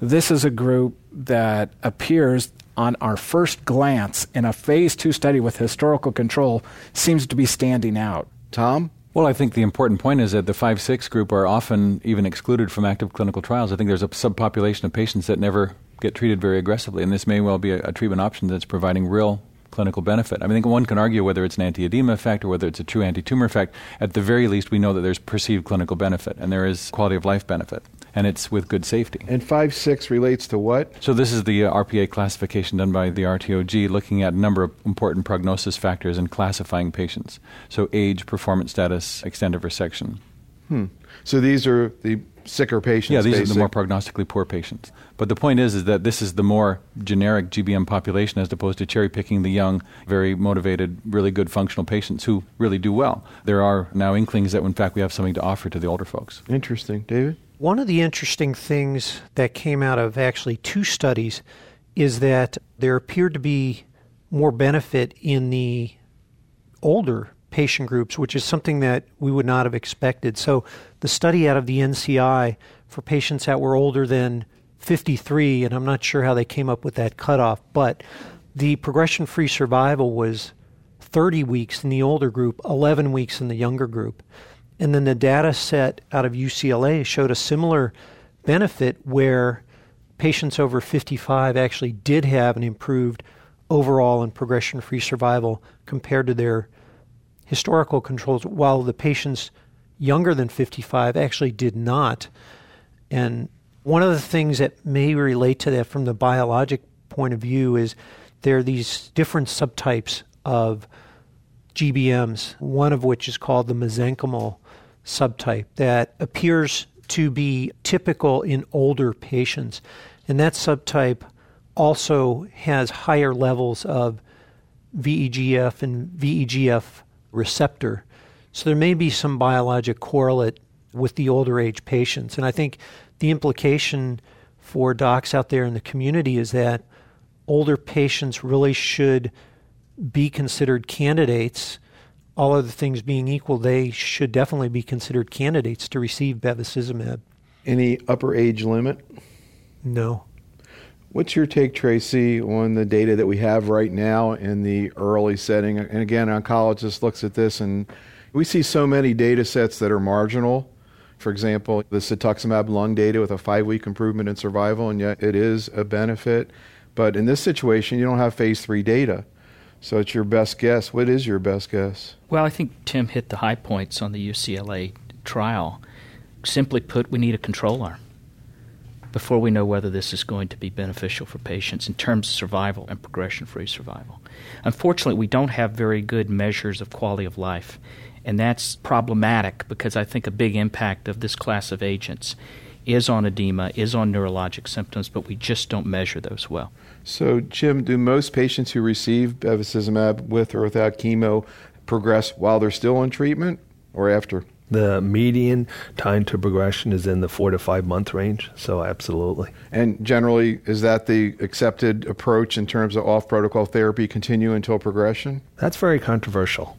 This 0.00 0.30
is 0.30 0.44
a 0.44 0.50
group 0.50 0.98
that 1.10 1.70
appears 1.82 2.52
on 2.76 2.96
our 3.00 3.16
first 3.16 3.64
glance 3.64 4.26
in 4.34 4.44
a 4.44 4.52
phase 4.52 4.96
2 4.96 5.12
study 5.12 5.40
with 5.40 5.56
historical 5.58 6.12
control 6.12 6.62
seems 6.92 7.26
to 7.26 7.36
be 7.36 7.46
standing 7.46 7.96
out. 7.96 8.28
Tom? 8.50 8.90
Well, 9.14 9.26
I 9.26 9.32
think 9.32 9.54
the 9.54 9.62
important 9.62 10.00
point 10.00 10.20
is 10.20 10.32
that 10.32 10.46
the 10.46 10.54
5 10.54 10.80
6 10.80 11.08
group 11.08 11.30
are 11.30 11.46
often 11.46 12.00
even 12.04 12.26
excluded 12.26 12.72
from 12.72 12.84
active 12.84 13.12
clinical 13.12 13.42
trials. 13.42 13.72
I 13.72 13.76
think 13.76 13.88
there's 13.88 14.02
a 14.02 14.08
subpopulation 14.08 14.84
of 14.84 14.92
patients 14.92 15.28
that 15.28 15.38
never 15.38 15.76
get 16.00 16.16
treated 16.16 16.40
very 16.40 16.58
aggressively, 16.58 17.02
and 17.02 17.12
this 17.12 17.26
may 17.26 17.40
well 17.40 17.58
be 17.58 17.70
a, 17.70 17.80
a 17.84 17.92
treatment 17.92 18.20
option 18.20 18.48
that's 18.48 18.64
providing 18.64 19.06
real 19.06 19.40
clinical 19.74 20.02
benefit. 20.02 20.38
I 20.40 20.46
mean, 20.46 20.52
I 20.52 20.54
think 20.54 20.66
one 20.66 20.86
can 20.86 20.98
argue 20.98 21.24
whether 21.24 21.44
it's 21.44 21.56
an 21.56 21.62
anti 21.62 21.84
edema 21.84 22.12
effect 22.12 22.44
or 22.44 22.48
whether 22.48 22.66
it's 22.66 22.80
a 22.80 22.84
true 22.84 23.02
anti 23.02 23.22
tumor 23.22 23.44
effect. 23.44 23.74
At 24.00 24.14
the 24.14 24.20
very 24.20 24.48
least, 24.48 24.70
we 24.70 24.78
know 24.78 24.92
that 24.92 25.00
there's 25.00 25.18
perceived 25.18 25.64
clinical 25.64 25.96
benefit 25.96 26.36
and 26.38 26.52
there 26.52 26.64
is 26.64 26.90
quality 26.90 27.16
of 27.16 27.24
life 27.24 27.46
benefit, 27.46 27.82
and 28.14 28.26
it's 28.26 28.50
with 28.50 28.68
good 28.68 28.84
safety. 28.84 29.20
And 29.28 29.42
5 29.42 29.74
6 29.74 30.10
relates 30.10 30.46
to 30.48 30.58
what? 30.58 31.02
So 31.02 31.12
this 31.12 31.32
is 31.32 31.44
the 31.44 31.64
uh, 31.64 31.72
RPA 31.72 32.10
classification 32.10 32.78
done 32.78 32.92
by 32.92 33.10
the 33.10 33.22
RTOG, 33.22 33.90
looking 33.90 34.22
at 34.22 34.32
a 34.32 34.36
number 34.36 34.62
of 34.62 34.72
important 34.84 35.24
prognosis 35.24 35.76
factors 35.76 36.18
and 36.18 36.30
classifying 36.30 36.92
patients. 36.92 37.40
So 37.68 37.88
age, 37.92 38.26
performance 38.26 38.70
status, 38.70 39.22
extent 39.22 39.54
of 39.54 39.62
resection. 39.62 40.18
Hmm. 40.68 40.86
So 41.24 41.40
these 41.40 41.66
are 41.66 41.92
the 42.02 42.20
sicker 42.44 42.80
patients. 42.80 43.10
Yeah, 43.10 43.22
these 43.22 43.50
are 43.50 43.52
the 43.52 43.58
more 43.58 43.68
prognostically 43.68 44.26
poor 44.26 44.44
patients. 44.44 44.92
But 45.16 45.28
the 45.28 45.34
point 45.34 45.60
is, 45.60 45.74
is 45.74 45.84
that 45.84 46.04
this 46.04 46.20
is 46.20 46.34
the 46.34 46.42
more 46.42 46.80
generic 47.02 47.50
GBM 47.50 47.86
population 47.86 48.40
as 48.40 48.52
opposed 48.52 48.78
to 48.78 48.86
cherry 48.86 49.08
picking 49.08 49.42
the 49.42 49.50
young, 49.50 49.82
very 50.06 50.34
motivated, 50.34 51.00
really 51.04 51.30
good 51.30 51.50
functional 51.50 51.84
patients 51.84 52.24
who 52.24 52.42
really 52.58 52.78
do 52.78 52.92
well. 52.92 53.24
There 53.44 53.62
are 53.62 53.88
now 53.94 54.14
inklings 54.14 54.52
that, 54.52 54.62
in 54.62 54.74
fact, 54.74 54.94
we 54.94 55.00
have 55.00 55.12
something 55.12 55.34
to 55.34 55.42
offer 55.42 55.70
to 55.70 55.78
the 55.78 55.86
older 55.86 56.04
folks. 56.04 56.42
Interesting. 56.48 57.00
David? 57.02 57.36
One 57.58 57.78
of 57.78 57.86
the 57.86 58.00
interesting 58.00 58.52
things 58.52 59.20
that 59.36 59.54
came 59.54 59.80
out 59.80 59.98
of 59.98 60.18
actually 60.18 60.56
two 60.56 60.82
studies 60.82 61.40
is 61.94 62.18
that 62.18 62.58
there 62.78 62.96
appeared 62.96 63.34
to 63.34 63.40
be 63.40 63.84
more 64.28 64.50
benefit 64.50 65.14
in 65.20 65.50
the 65.50 65.92
older 66.82 67.30
patient 67.50 67.88
groups, 67.88 68.18
which 68.18 68.34
is 68.34 68.42
something 68.42 68.80
that 68.80 69.04
we 69.20 69.30
would 69.30 69.46
not 69.46 69.66
have 69.66 69.74
expected. 69.74 70.36
So, 70.36 70.64
the 70.98 71.06
study 71.06 71.48
out 71.48 71.56
of 71.56 71.66
the 71.66 71.78
NCI 71.78 72.56
for 72.88 73.02
patients 73.02 73.46
that 73.46 73.60
were 73.60 73.76
older 73.76 74.04
than 74.04 74.46
53, 74.80 75.62
and 75.62 75.72
I'm 75.72 75.84
not 75.84 76.02
sure 76.02 76.24
how 76.24 76.34
they 76.34 76.44
came 76.44 76.68
up 76.68 76.84
with 76.84 76.96
that 76.96 77.16
cutoff, 77.16 77.62
but 77.72 78.02
the 78.56 78.74
progression 78.76 79.26
free 79.26 79.46
survival 79.46 80.12
was 80.12 80.52
30 80.98 81.44
weeks 81.44 81.84
in 81.84 81.90
the 81.90 82.02
older 82.02 82.30
group, 82.30 82.60
11 82.64 83.12
weeks 83.12 83.40
in 83.40 83.46
the 83.46 83.54
younger 83.54 83.86
group. 83.86 84.24
And 84.78 84.94
then 84.94 85.04
the 85.04 85.14
data 85.14 85.54
set 85.54 86.00
out 86.12 86.24
of 86.24 86.32
UCLA 86.32 87.04
showed 87.06 87.30
a 87.30 87.36
similar 87.36 87.92
benefit 88.44 88.98
where 89.04 89.62
patients 90.18 90.58
over 90.58 90.80
55 90.80 91.56
actually 91.56 91.92
did 91.92 92.24
have 92.24 92.56
an 92.56 92.62
improved 92.62 93.22
overall 93.70 94.22
and 94.22 94.34
progression 94.34 94.80
free 94.80 95.00
survival 95.00 95.62
compared 95.86 96.26
to 96.26 96.34
their 96.34 96.68
historical 97.46 98.00
controls, 98.00 98.44
while 98.44 98.82
the 98.82 98.94
patients 98.94 99.50
younger 99.98 100.34
than 100.34 100.48
55 100.48 101.16
actually 101.16 101.52
did 101.52 101.76
not. 101.76 102.28
And 103.10 103.48
one 103.82 104.02
of 104.02 104.10
the 104.10 104.20
things 104.20 104.58
that 104.58 104.84
may 104.84 105.14
relate 105.14 105.58
to 105.60 105.70
that 105.70 105.86
from 105.86 106.04
the 106.04 106.14
biologic 106.14 106.82
point 107.08 107.34
of 107.34 107.40
view 107.40 107.76
is 107.76 107.94
there 108.42 108.58
are 108.58 108.62
these 108.62 109.10
different 109.14 109.48
subtypes 109.48 110.22
of 110.44 110.88
GBMs, 111.74 112.54
one 112.60 112.92
of 112.92 113.04
which 113.04 113.28
is 113.28 113.36
called 113.36 113.68
the 113.68 113.74
mesenchymal 113.74 114.56
subtype 115.04 115.66
that 115.76 116.14
appears 116.18 116.86
to 117.08 117.30
be 117.30 117.70
typical 117.82 118.42
in 118.42 118.64
older 118.72 119.12
patients. 119.12 119.82
And 120.26 120.40
that 120.40 120.54
subtype 120.54 121.22
also 121.76 122.46
has 122.54 122.90
higher 122.90 123.34
levels 123.34 123.84
of 123.84 124.20
VEGF 124.96 125.82
and 125.82 126.08
VEGF 126.10 127.02
receptor. 127.32 128.04
So 128.52 128.70
there 128.70 128.76
may 128.76 128.94
be 128.94 129.10
some 129.10 129.38
biologic 129.38 130.00
correlate 130.00 130.60
with 130.92 131.16
the 131.16 131.28
older 131.28 131.58
age 131.58 131.84
patients. 131.84 132.36
And 132.36 132.46
I 132.46 132.52
think 132.52 132.78
the 133.18 133.30
implication 133.30 134.20
for 134.58 134.94
docs 134.94 135.34
out 135.34 135.48
there 135.48 135.64
in 135.64 135.74
the 135.74 135.80
community 135.80 136.38
is 136.38 136.52
that 136.52 136.84
older 137.46 137.76
patients 137.76 138.44
really 138.44 138.72
should 138.72 139.30
be 140.12 140.30
considered 140.30 140.86
candidates. 140.86 141.78
All 142.36 142.52
other 142.52 142.68
things 142.68 143.02
being 143.02 143.28
equal, 143.28 143.58
they 143.58 143.90
should 143.90 144.32
definitely 144.32 144.68
be 144.68 144.82
considered 144.82 145.30
candidates 145.30 145.88
to 145.90 146.00
receive 146.00 146.36
bevacizumab. 146.36 147.20
Any 147.64 147.98
upper 148.08 148.34
age 148.34 148.64
limit? 148.64 148.98
No. 149.82 150.24
What's 151.10 151.36
your 151.36 151.46
take, 151.46 151.74
Tracy, 151.74 152.40
on 152.40 152.74
the 152.74 152.84
data 152.84 153.14
that 153.14 153.26
we 153.26 153.36
have 153.36 153.68
right 153.68 153.92
now 153.92 154.32
in 154.32 154.64
the 154.64 154.90
early 154.96 155.36
setting? 155.36 155.78
And 155.78 155.98
again, 156.02 156.28
an 156.28 156.42
oncologist 156.42 157.02
looks 157.02 157.22
at 157.22 157.34
this 157.34 157.60
and 157.60 157.86
we 158.32 158.44
see 158.44 158.62
so 158.62 158.84
many 158.86 159.14
data 159.14 159.44
sets 159.44 159.78
that 159.78 159.92
are 159.92 160.00
marginal. 160.00 160.68
For 161.18 161.30
example, 161.30 161.84
the 161.88 161.98
cetuximab 161.98 162.68
lung 162.68 162.96
data 162.96 163.20
with 163.20 163.30
a 163.30 163.38
five 163.38 163.64
week 163.64 163.86
improvement 163.86 164.28
in 164.28 164.34
survival, 164.34 164.90
and 164.90 164.98
yet 165.00 165.22
it 165.22 165.36
is 165.36 165.70
a 165.72 165.84
benefit. 165.84 166.50
But 166.96 167.14
in 167.16 167.26
this 167.26 167.40
situation, 167.40 167.98
you 167.98 168.04
don't 168.04 168.18
have 168.18 168.34
phase 168.34 168.60
three 168.60 168.82
data. 168.82 169.24
So 169.84 169.98
it's 169.98 170.14
your 170.14 170.24
best 170.24 170.58
guess. 170.58 170.94
What 170.94 171.10
is 171.10 171.26
your 171.26 171.38
best 171.38 171.70
guess? 171.70 172.14
Well, 172.30 172.42
I 172.42 172.48
think 172.48 172.72
Tim 172.86 173.08
hit 173.08 173.28
the 173.28 173.36
high 173.36 173.54
points 173.54 174.00
on 174.00 174.12
the 174.12 174.30
UCLA 174.30 174.94
trial. 175.26 175.82
Simply 176.42 176.80
put, 176.80 177.10
we 177.10 177.18
need 177.18 177.34
a 177.34 177.38
control 177.38 177.82
arm 177.82 178.00
before 179.12 179.38
we 179.38 179.50
know 179.50 179.66
whether 179.66 179.90
this 179.90 180.14
is 180.14 180.24
going 180.24 180.48
to 180.48 180.56
be 180.56 180.70
beneficial 180.70 181.26
for 181.26 181.36
patients 181.36 181.86
in 181.86 181.92
terms 181.92 182.28
of 182.28 182.34
survival 182.34 182.86
and 182.88 183.02
progression 183.02 183.44
free 183.44 183.66
survival. 183.66 184.22
Unfortunately, 184.64 185.18
we 185.18 185.26
don't 185.26 185.48
have 185.48 185.72
very 185.72 186.00
good 186.00 186.30
measures 186.30 186.80
of 186.80 186.88
quality 186.88 187.26
of 187.26 187.36
life, 187.36 187.78
and 188.24 188.40
that's 188.40 188.76
problematic 188.76 189.68
because 189.68 189.96
I 189.96 190.04
think 190.04 190.26
a 190.26 190.30
big 190.30 190.56
impact 190.56 191.08
of 191.08 191.20
this 191.20 191.36
class 191.36 191.70
of 191.70 191.82
agents 191.82 192.36
is 192.86 193.08
on 193.08 193.24
edema, 193.24 193.70
is 193.74 193.94
on 193.94 194.12
neurologic 194.12 194.68
symptoms, 194.68 195.08
but 195.08 195.26
we 195.26 195.34
just 195.34 195.68
don't 195.68 195.86
measure 195.86 196.20
those 196.20 196.48
well. 196.50 196.72
So, 197.02 197.40
Jim, 197.40 197.84
do 197.84 197.98
most 197.98 198.32
patients 198.32 198.72
who 198.72 198.80
receive 198.82 199.34
bevacizumab 199.34 200.22
with 200.28 200.54
or 200.54 200.62
without 200.62 200.98
chemo 200.98 201.44
progress 201.86 202.30
while 202.36 202.60
they're 202.60 202.70
still 202.70 202.96
on 202.96 203.10
treatment 203.10 203.60
or 203.92 204.10
after? 204.10 204.44
The 204.70 205.00
median 205.00 205.68
time 205.96 206.24
to 206.26 206.38
progression 206.38 206.92
is 206.92 207.06
in 207.06 207.20
the 207.20 207.28
four 207.28 207.50
to 207.50 207.58
five 207.58 207.84
month 207.84 208.14
range, 208.14 208.50
so 208.56 208.82
absolutely. 208.82 209.50
And 209.70 210.04
generally, 210.04 210.60
is 210.66 210.80
that 210.80 211.06
the 211.06 211.36
accepted 211.40 212.06
approach 212.06 212.56
in 212.56 212.66
terms 212.66 212.96
of 212.96 213.04
off 213.06 213.28
protocol 213.28 213.66
therapy 213.66 214.08
continue 214.08 214.52
until 214.52 214.78
progression? 214.78 215.42
That's 215.56 215.76
very 215.76 215.98
controversial. 215.98 216.76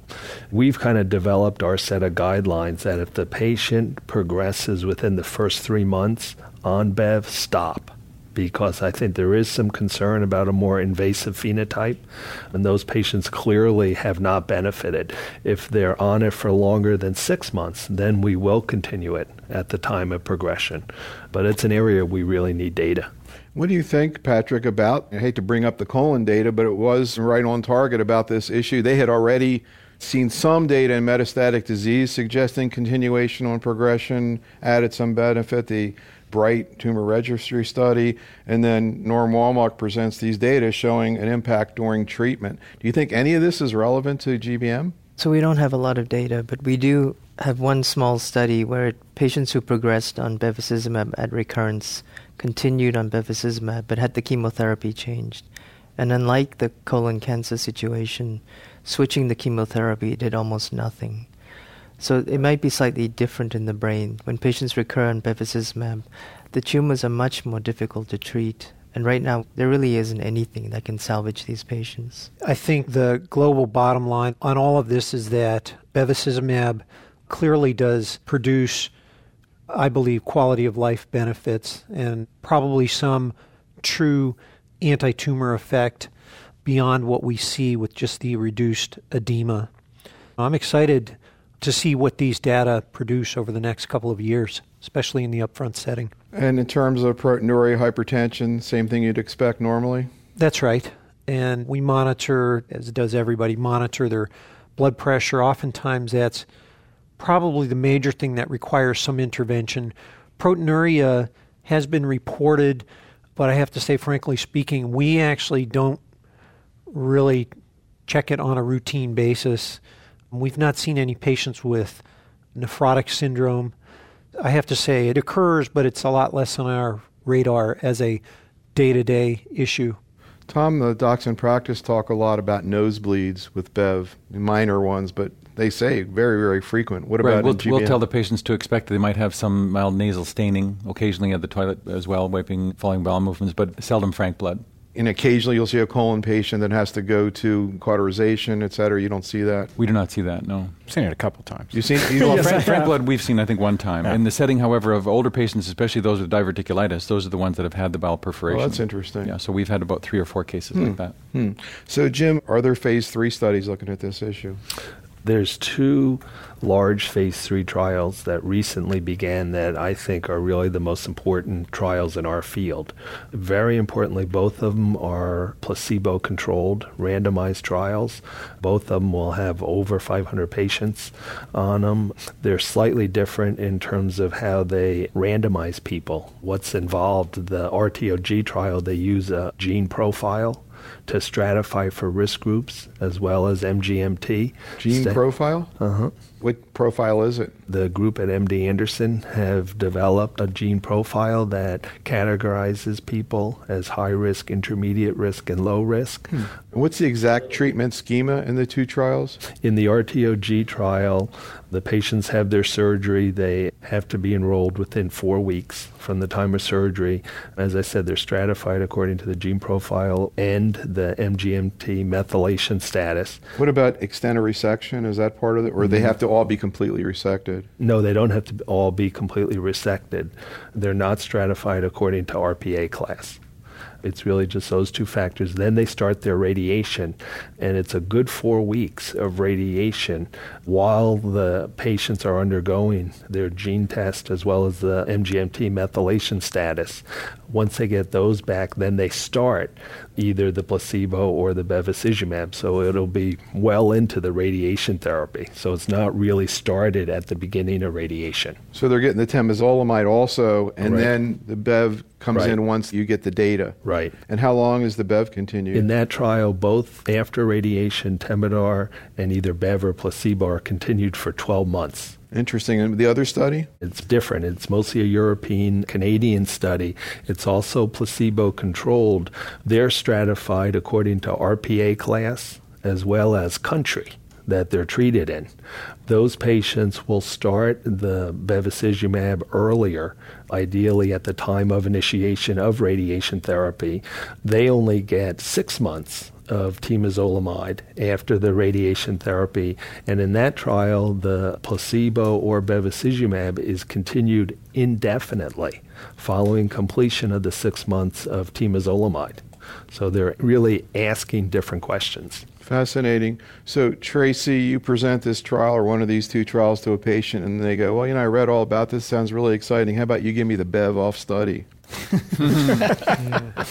We've 0.51 0.79
kind 0.79 0.97
of 0.97 1.09
developed 1.09 1.61
our 1.61 1.77
set 1.77 2.03
of 2.03 2.13
guidelines 2.13 2.79
that 2.79 2.99
if 2.99 3.13
the 3.13 3.25
patient 3.25 4.05
progresses 4.07 4.85
within 4.85 5.15
the 5.15 5.23
first 5.23 5.61
three 5.61 5.85
months 5.85 6.35
on 6.63 6.91
BEV, 6.91 7.29
stop 7.29 7.94
because 8.35 8.83
I 8.83 8.91
think 8.91 9.15
there 9.15 9.33
is 9.33 9.49
some 9.49 9.71
concern 9.71 10.21
about 10.21 10.47
a 10.47 10.53
more 10.53 10.79
invasive 10.79 11.35
phenotype, 11.35 11.97
and 12.53 12.63
those 12.63 12.83
patients 12.83 13.29
clearly 13.29 13.95
have 13.95 14.19
not 14.19 14.47
benefited. 14.47 15.13
If 15.43 15.69
they're 15.69 15.99
on 15.99 16.21
it 16.21 16.33
for 16.33 16.51
longer 16.51 16.97
than 16.97 17.15
six 17.15 17.53
months, 17.53 17.87
then 17.89 18.21
we 18.21 18.35
will 18.35 18.61
continue 18.61 19.15
it 19.15 19.29
at 19.49 19.69
the 19.69 19.79
time 19.79 20.11
of 20.11 20.23
progression. 20.23 20.83
But 21.31 21.47
it's 21.47 21.63
an 21.63 21.71
area 21.71 22.05
we 22.05 22.21
really 22.21 22.53
need 22.53 22.75
data. 22.75 23.09
What 23.53 23.69
do 23.69 23.73
you 23.73 23.83
think, 23.83 24.21
Patrick, 24.21 24.65
about? 24.65 25.07
I 25.13 25.17
hate 25.17 25.35
to 25.35 25.41
bring 25.41 25.63
up 25.63 25.77
the 25.77 25.85
colon 25.85 26.25
data, 26.25 26.51
but 26.51 26.65
it 26.65 26.75
was 26.75 27.17
right 27.17 27.45
on 27.45 27.61
target 27.61 28.01
about 28.01 28.27
this 28.27 28.49
issue. 28.49 28.81
They 28.81 28.97
had 28.97 29.09
already 29.09 29.63
seen 30.05 30.29
some 30.29 30.67
data 30.67 30.93
in 30.93 31.05
metastatic 31.05 31.65
disease 31.65 32.11
suggesting 32.11 32.69
continuation 32.69 33.45
on 33.45 33.59
progression 33.59 34.39
added 34.61 34.93
some 34.93 35.13
benefit. 35.13 35.67
The 35.67 35.93
BRiTE 36.31 36.77
tumor 36.79 37.03
registry 37.03 37.63
study, 37.63 38.17
and 38.45 38.63
then 38.63 39.03
Norm 39.03 39.31
Wolmark 39.31 39.77
presents 39.77 40.17
these 40.17 40.37
data 40.37 40.71
showing 40.71 41.17
an 41.17 41.27
impact 41.27 41.75
during 41.75 42.05
treatment. 42.05 42.59
Do 42.79 42.87
you 42.87 42.91
think 42.91 43.13
any 43.13 43.33
of 43.35 43.41
this 43.41 43.61
is 43.61 43.73
relevant 43.73 44.21
to 44.21 44.37
GBM? 44.37 44.91
So 45.17 45.29
we 45.29 45.39
don't 45.39 45.57
have 45.57 45.71
a 45.71 45.77
lot 45.77 45.97
of 45.97 46.09
data, 46.09 46.43
but 46.43 46.61
we 46.63 46.75
do 46.75 47.15
have 47.39 47.59
one 47.59 47.83
small 47.83 48.19
study 48.19 48.65
where 48.65 48.93
patients 49.15 49.53
who 49.53 49.61
progressed 49.61 50.19
on 50.19 50.37
bevacizumab 50.37 51.13
at 51.17 51.31
recurrence 51.31 52.03
continued 52.37 52.97
on 52.97 53.09
bevacizumab 53.09 53.85
but 53.87 53.97
had 53.97 54.13
the 54.13 54.21
chemotherapy 54.21 54.91
changed. 54.91 55.45
And 55.97 56.11
unlike 56.11 56.57
the 56.57 56.71
colon 56.83 57.21
cancer 57.21 57.55
situation, 57.55 58.41
switching 58.85 59.27
the 59.27 59.35
chemotherapy 59.35 60.15
did 60.15 60.33
almost 60.33 60.71
nothing. 60.71 61.27
So 61.97 62.23
it 62.27 62.39
might 62.39 62.61
be 62.61 62.69
slightly 62.69 63.07
different 63.07 63.55
in 63.55 63.65
the 63.65 63.73
brain. 63.73 64.19
When 64.23 64.37
patients 64.37 64.77
recur 64.77 65.09
on 65.09 65.21
bevacizumab, 65.21 66.03
the 66.51 66.61
tumors 66.61 67.03
are 67.03 67.09
much 67.09 67.45
more 67.45 67.59
difficult 67.59 68.09
to 68.09 68.17
treat. 68.17 68.73
And 68.93 69.03
right 69.03 69.21
now, 69.21 69.45
there 69.55 69.67
really 69.67 69.97
isn't 69.97 70.21
anything 70.21 70.69
that 70.69 70.85
can 70.85 70.99
salvage 70.99 71.45
these 71.45 71.63
patients. 71.63 72.31
I 72.45 72.53
think 72.53 72.91
the 72.91 73.25
global 73.29 73.65
bottom 73.65 74.07
line 74.07 74.35
on 74.41 74.57
all 74.57 74.77
of 74.77 74.87
this 74.87 75.13
is 75.13 75.31
that 75.31 75.73
bevacizumab 75.93 76.81
clearly 77.27 77.73
does 77.73 78.19
produce, 78.25 78.89
I 79.67 79.89
believe, 79.89 80.23
quality 80.23 80.65
of 80.65 80.77
life 80.77 81.09
benefits 81.11 81.83
and 81.93 82.27
probably 82.41 82.87
some 82.87 83.33
true 83.81 84.35
anti 84.81 85.11
tumor 85.11 85.53
effect 85.53 86.09
beyond 86.65 87.05
what 87.05 87.23
we 87.23 87.37
see 87.37 87.77
with 87.77 87.93
just 87.93 88.19
the 88.19 88.35
reduced 88.35 88.99
edema. 89.13 89.69
I'm 90.37 90.53
excited 90.53 91.15
to 91.61 91.71
see 91.71 91.95
what 91.95 92.17
these 92.17 92.39
data 92.39 92.83
produce 92.91 93.37
over 93.37 93.51
the 93.51 93.61
next 93.61 93.85
couple 93.85 94.11
of 94.11 94.19
years, 94.19 94.61
especially 94.81 95.23
in 95.23 95.31
the 95.31 95.39
upfront 95.39 95.77
setting. 95.77 96.11
And 96.33 96.59
in 96.59 96.65
terms 96.65 97.03
of 97.03 97.15
proteinuria, 97.15 97.77
hypertension, 97.77 98.61
same 98.61 98.89
thing 98.89 99.03
you'd 99.03 99.17
expect 99.17 99.61
normally? 99.61 100.07
That's 100.35 100.61
right. 100.61 100.91
And 101.27 101.67
we 101.67 101.79
monitor, 101.79 102.65
as 102.69 102.91
does 102.91 103.15
everybody, 103.15 103.55
monitor 103.55 104.09
their 104.09 104.27
blood 104.75 104.97
pressure. 104.97 105.41
Oftentimes, 105.41 106.11
that's 106.11 106.45
probably 107.17 107.67
the 107.67 107.75
major 107.75 108.11
thing 108.11 108.35
that 108.35 108.49
requires 108.49 108.99
some 108.99 109.19
intervention. 109.19 109.93
Proteinuria 110.37 111.29
has 111.63 111.87
been 111.87 112.05
reported, 112.05 112.83
but 113.35 113.49
I 113.49 113.53
have 113.53 113.71
to 113.71 113.79
say, 113.79 113.97
frankly 113.97 114.35
speaking, 114.35 114.91
we 114.91 115.19
actually 115.19 115.65
don't 115.65 115.99
really 116.95 117.49
check 118.07 118.31
it 118.31 118.39
on 118.39 118.57
a 118.57 118.63
routine 118.63 119.13
basis. 119.13 119.79
We've 120.31 120.57
not 120.57 120.77
seen 120.77 120.97
any 120.97 121.13
patients 121.13 121.63
with 121.63 122.01
nephrotic 122.57 123.09
syndrome. 123.09 123.73
I 124.41 124.49
have 124.49 124.65
to 124.67 124.75
say 124.75 125.09
it 125.09 125.17
occurs, 125.17 125.69
but 125.69 125.85
it's 125.85 126.03
a 126.03 126.09
lot 126.09 126.33
less 126.33 126.57
on 126.57 126.67
our 126.67 127.01
radar 127.25 127.77
as 127.81 128.01
a 128.01 128.21
day 128.73 128.93
to 128.93 129.03
day 129.03 129.45
issue. 129.51 129.95
Tom, 130.47 130.79
the 130.79 130.93
docs 130.93 131.25
in 131.25 131.35
practice 131.35 131.81
talk 131.81 132.09
a 132.09 132.13
lot 132.13 132.37
about 132.37 132.65
nosebleeds 132.65 133.49
with 133.53 133.73
Bev, 133.73 134.15
minor 134.29 134.79
ones, 134.79 135.11
but 135.11 135.31
they 135.55 135.69
say 135.69 136.03
very, 136.03 136.39
very 136.39 136.61
frequent. 136.61 137.07
What 137.07 137.19
about 137.19 137.35
right. 137.35 137.43
we'll, 137.43 137.57
we'll, 137.65 137.87
tell 137.87 137.97
the 137.97 138.07
patients 138.07 138.41
to 138.43 138.53
expect 138.53 138.87
that 138.87 138.93
they 138.93 138.99
might 138.99 139.17
have 139.17 139.33
some 139.33 139.71
mild 139.71 139.95
nasal 139.95 140.25
staining 140.25 140.77
occasionally 140.87 141.31
at 141.31 141.41
the 141.41 141.47
toilet 141.47 141.87
as 141.87 142.07
well, 142.07 142.29
wiping 142.29 142.73
falling 142.73 143.03
bowel 143.03 143.21
movements, 143.21 143.53
but 143.53 143.83
seldom 143.83 144.11
frank 144.11 144.37
blood 144.37 144.63
and 144.95 145.07
occasionally 145.07 145.55
you'll 145.55 145.67
see 145.67 145.79
a 145.79 145.87
colon 145.87 146.21
patient 146.21 146.61
that 146.61 146.71
has 146.71 146.91
to 146.93 147.01
go 147.01 147.29
to 147.29 147.77
cauterization, 147.79 148.63
et 148.63 148.73
cetera. 148.73 149.01
You 149.01 149.09
don't 149.09 149.25
see 149.25 149.43
that. 149.43 149.69
We 149.77 149.85
do 149.85 149.93
not 149.93 150.11
see 150.11 150.21
that. 150.21 150.47
No, 150.47 150.69
I've 150.85 150.91
seen 150.91 151.03
it 151.03 151.11
a 151.11 151.15
couple 151.15 151.43
times. 151.43 151.73
You've 151.73 151.85
seen 151.85 151.99
you 152.11 152.19
know, 152.19 152.41
frank, 152.41 152.63
frank 152.63 152.85
blood. 152.85 153.03
We've 153.03 153.21
seen 153.21 153.39
I 153.39 153.45
think 153.45 153.59
one 153.59 153.77
time. 153.77 154.05
Yeah. 154.05 154.13
In 154.13 154.23
the 154.23 154.31
setting, 154.31 154.59
however, 154.59 154.93
of 154.93 155.07
older 155.07 155.29
patients, 155.29 155.67
especially 155.67 156.01
those 156.01 156.21
with 156.21 156.29
diverticulitis, 156.29 157.07
those 157.07 157.25
are 157.25 157.29
the 157.29 157.37
ones 157.37 157.57
that 157.57 157.63
have 157.63 157.73
had 157.73 157.93
the 157.93 157.99
bowel 157.99 158.17
perforation. 158.17 158.61
Oh, 158.61 158.67
that's 158.67 158.79
interesting. 158.79 159.27
Yeah, 159.27 159.37
so 159.37 159.51
we've 159.51 159.67
had 159.69 159.81
about 159.81 160.01
three 160.01 160.19
or 160.19 160.25
four 160.25 160.43
cases 160.43 160.77
hmm. 160.77 160.85
like 160.85 160.97
that. 160.97 161.13
Hmm. 161.31 161.51
So, 161.87 162.09
Jim, 162.09 162.41
are 162.47 162.61
there 162.61 162.75
phase 162.75 163.09
three 163.09 163.29
studies 163.29 163.67
looking 163.67 163.89
at 163.89 163.99
this 163.99 164.21
issue? 164.21 164.55
There's 165.25 165.57
two 165.57 166.19
large 166.61 167.07
phase 167.07 167.41
three 167.41 167.63
trials 167.63 168.23
that 168.23 168.43
recently 168.43 168.99
began 168.99 169.53
that 169.53 169.75
I 169.75 169.95
think 169.95 170.29
are 170.29 170.39
really 170.39 170.69
the 170.69 170.79
most 170.79 171.07
important 171.07 171.71
trials 171.71 172.15
in 172.15 172.27
our 172.27 172.43
field. 172.43 172.93
Very 173.31 173.75
importantly, 173.75 174.25
both 174.25 174.61
of 174.61 174.75
them 174.75 174.95
are 174.97 175.55
placebo 175.61 176.19
controlled, 176.19 176.85
randomized 176.99 177.63
trials. 177.63 178.21
Both 178.61 178.83
of 178.91 179.01
them 179.01 179.13
will 179.13 179.31
have 179.31 179.63
over 179.63 179.99
500 179.99 180.45
patients 180.51 181.11
on 181.55 181.81
them. 181.81 182.13
They're 182.43 182.59
slightly 182.59 183.07
different 183.07 183.57
in 183.57 183.79
terms 183.79 184.19
of 184.19 184.33
how 184.33 184.63
they 184.63 185.07
randomize 185.15 185.83
people, 185.83 186.35
what's 186.41 186.75
involved. 186.75 187.47
The 187.47 187.67
RTOG 187.71 188.45
trial, 188.45 188.79
they 188.79 188.93
use 188.93 189.31
a 189.31 189.53
gene 189.57 189.87
profile 189.87 190.63
to 191.07 191.17
stratify 191.17 191.91
for 191.91 192.09
risk 192.09 192.41
groups 192.41 192.87
as 192.99 193.19
well 193.19 193.47
as 193.47 193.61
MGMT. 193.61 194.53
Gene 194.79 195.03
St- 195.03 195.13
profile? 195.13 195.69
Uh 195.79 195.89
huh. 195.89 196.09
What 196.45 196.73
profile 196.75 197.23
is 197.23 197.39
it? 197.39 197.53
The 197.67 197.89
group 197.89 198.19
at 198.19 198.27
MD 198.27 198.67
Anderson 198.67 199.23
have 199.33 199.79
developed 199.79 200.39
a 200.39 200.45
gene 200.45 200.79
profile 200.79 201.47
that 201.47 201.87
categorizes 202.03 203.03
people 203.03 203.63
as 203.67 203.87
high 203.87 204.09
risk, 204.09 204.51
intermediate 204.51 205.15
risk, 205.15 205.49
and 205.49 205.65
low 205.65 205.81
risk. 205.81 206.29
Hmm. 206.29 206.43
What's 206.71 206.99
the 206.99 207.07
exact 207.07 207.49
treatment 207.49 207.95
schema 207.95 208.43
in 208.43 208.57
the 208.57 208.67
two 208.67 208.85
trials? 208.85 209.39
In 209.63 209.73
the 209.73 209.87
RTOG 209.87 210.67
trial, 210.67 211.31
the 211.71 211.81
patients 211.81 212.27
have 212.29 212.51
their 212.51 212.63
surgery, 212.63 213.31
they 213.31 213.71
have 213.81 214.07
to 214.09 214.17
be 214.17 214.35
enrolled 214.35 214.77
within 214.77 215.09
four 215.09 215.39
weeks 215.39 215.87
from 215.97 216.19
the 216.19 216.27
time 216.27 216.53
of 216.53 216.61
surgery. 216.61 217.23
As 217.57 217.75
I 217.75 217.81
said, 217.81 218.05
they're 218.05 218.15
stratified 218.15 218.81
according 218.81 219.17
to 219.19 219.25
the 219.25 219.35
gene 219.35 219.59
profile 219.59 220.31
and 220.37 220.75
the 220.95 221.15
MGMT 221.17 222.05
methylation 222.05 222.81
status. 222.81 223.39
What 223.57 223.69
about 223.69 224.01
extent 224.01 224.37
of 224.37 224.43
resection? 224.43 225.05
Is 225.05 225.17
that 225.17 225.39
part 225.39 225.57
of 225.59 225.65
it? 225.65 225.71
Or 225.71 225.87
they 225.87 225.97
mm-hmm. 225.97 226.05
have 226.07 226.19
to 226.19 226.27
all 226.27 226.45
be 226.45 226.57
completely 226.57 227.03
resected? 227.03 227.65
No, 227.77 228.01
they 228.01 228.13
don't 228.13 228.31
have 228.31 228.45
to 228.45 228.63
all 228.65 228.91
be 228.91 229.09
completely 229.09 229.57
resected. 229.57 230.31
They're 230.73 230.93
not 230.93 231.19
stratified 231.19 231.83
according 231.83 232.25
to 232.25 232.33
RPA 232.33 232.91
class. 232.91 233.39
It's 234.05 234.25
really 234.25 234.45
just 234.45 234.69
those 234.69 234.91
two 234.91 235.05
factors. 235.05 235.55
Then 235.55 235.75
they 235.75 235.85
start 235.85 236.21
their 236.21 236.37
radiation, 236.37 237.15
and 237.59 237.75
it's 237.75 237.95
a 237.95 237.99
good 237.99 238.29
four 238.29 238.61
weeks 238.61 239.13
of 239.15 239.39
radiation 239.39 240.27
while 240.65 241.17
the 241.17 241.71
patients 241.75 242.25
are 242.25 242.39
undergoing 242.39 243.13
their 243.29 243.49
gene 243.49 243.87
test 243.87 244.29
as 244.29 244.45
well 244.45 244.65
as 244.65 244.79
the 244.79 245.05
MGMT 245.07 245.71
methylation 245.71 246.41
status. 246.41 247.03
Once 247.51 247.77
they 247.77 247.87
get 247.87 248.11
those 248.11 248.41
back, 248.41 248.75
then 248.75 248.97
they 248.97 249.09
start 249.09 249.75
either 250.17 250.51
the 250.51 250.63
placebo 250.63 251.29
or 251.29 251.53
the 251.53 251.63
bevacizumab. 251.63 252.53
So 252.55 252.81
it'll 252.81 253.07
be 253.07 253.37
well 253.53 253.91
into 253.91 254.19
the 254.19 254.31
radiation 254.31 254.97
therapy. 254.97 255.47
So 255.53 255.73
it's 255.73 255.87
not 255.87 256.17
really 256.17 256.47
started 256.47 257.09
at 257.09 257.27
the 257.27 257.35
beginning 257.35 257.83
of 257.83 257.93
radiation. 257.93 258.55
So 258.71 258.87
they're 258.87 258.99
getting 258.99 259.17
the 259.17 259.27
temozolomide 259.27 260.09
also, 260.09 260.73
and 260.77 260.93
Right. 260.93 260.99
then 261.01 261.39
the 261.47 261.55
Bev 261.55 262.03
comes 262.19 262.39
Right. 262.39 262.49
in 262.49 262.65
once 262.65 262.93
you 262.93 263.05
get 263.05 263.23
the 263.23 263.31
data. 263.31 263.75
Right. 263.83 264.13
And 264.29 264.39
how 264.39 264.53
long 264.53 264.81
is 264.83 264.95
the 264.95 265.03
Bev 265.03 265.31
continued? 265.31 265.75
In 265.77 265.87
that 265.87 266.09
trial, 266.09 266.53
both 266.53 267.07
after 267.09 267.45
radiation, 267.45 268.17
Temodar 268.17 268.89
and 269.17 269.31
either 269.31 269.53
Bev 269.53 269.83
or 269.83 269.93
placebo 269.93 270.47
are 270.47 270.59
continued 270.59 271.15
for 271.15 271.31
12 271.31 271.67
months. 271.67 272.17
Interesting. 272.33 272.81
And 272.81 272.97
the 272.97 273.05
other 273.05 273.23
study? 273.25 273.67
It's 273.79 274.01
different. 274.01 274.43
It's 274.45 274.69
mostly 274.69 275.01
a 275.01 275.05
European 275.05 275.83
Canadian 275.83 276.45
study. 276.45 276.95
It's 277.27 277.47
also 277.47 277.87
placebo 277.87 278.51
controlled. 278.51 279.31
They're 279.65 279.89
stratified 279.89 280.75
according 280.75 281.21
to 281.21 281.33
RPA 281.33 281.95
class 281.97 282.59
as 282.83 283.05
well 283.05 283.35
as 283.35 283.57
country 283.57 284.13
that 284.47 284.69
they're 284.69 284.85
treated 284.85 285.29
in. 285.29 285.47
Those 286.07 286.35
patients 286.35 287.07
will 287.07 287.21
start 287.21 287.81
the 287.83 288.31
bevacizumab 288.33 289.43
earlier, 289.51 290.15
ideally 290.51 291.11
at 291.11 291.23
the 291.23 291.33
time 291.33 291.71
of 291.71 291.87
initiation 291.87 292.59
of 292.59 292.79
radiation 292.79 293.41
therapy. 293.41 294.03
They 294.43 294.69
only 294.69 295.01
get 295.01 295.41
six 295.41 295.79
months 295.79 296.31
of 296.47 296.79
temozolomide 296.79 297.79
after 297.97 298.37
the 298.37 298.53
radiation 298.53 299.17
therapy, 299.17 299.77
and 300.05 300.19
in 300.19 300.33
that 300.33 300.55
trial, 300.55 301.15
the 301.15 301.59
placebo 301.63 302.37
or 302.37 302.61
bevacizumab 302.61 303.57
is 303.57 303.83
continued 303.83 304.57
indefinitely 304.75 305.81
following 306.15 306.69
completion 306.69 307.31
of 307.31 307.41
the 307.41 307.51
six 307.51 307.87
months 307.87 308.27
of 308.27 308.53
temozolomide. 308.53 309.39
So 309.89 310.11
they're 310.11 310.35
really 310.37 310.85
asking 310.93 311.49
different 311.49 311.81
questions. 311.81 312.45
Fascinating. 312.65 313.39
So, 313.63 313.91
Tracy, 313.91 314.61
you 314.61 314.79
present 314.79 315.21
this 315.21 315.41
trial 315.41 315.75
or 315.75 315.83
one 315.83 316.01
of 316.01 316.07
these 316.07 316.27
two 316.27 316.43
trials 316.43 316.81
to 316.81 316.93
a 316.93 316.97
patient, 316.97 317.45
and 317.45 317.63
they 317.63 317.75
go, 317.75 317.95
Well, 317.95 318.07
you 318.07 318.13
know, 318.15 318.21
I 318.21 318.25
read 318.25 318.49
all 318.49 318.63
about 318.63 318.89
this. 318.89 319.05
Sounds 319.05 319.31
really 319.31 319.53
exciting. 319.53 319.95
How 319.95 320.03
about 320.03 320.23
you 320.23 320.33
give 320.33 320.47
me 320.47 320.55
the 320.55 320.65
Bev 320.65 320.97
off 320.97 321.17
study? 321.17 321.65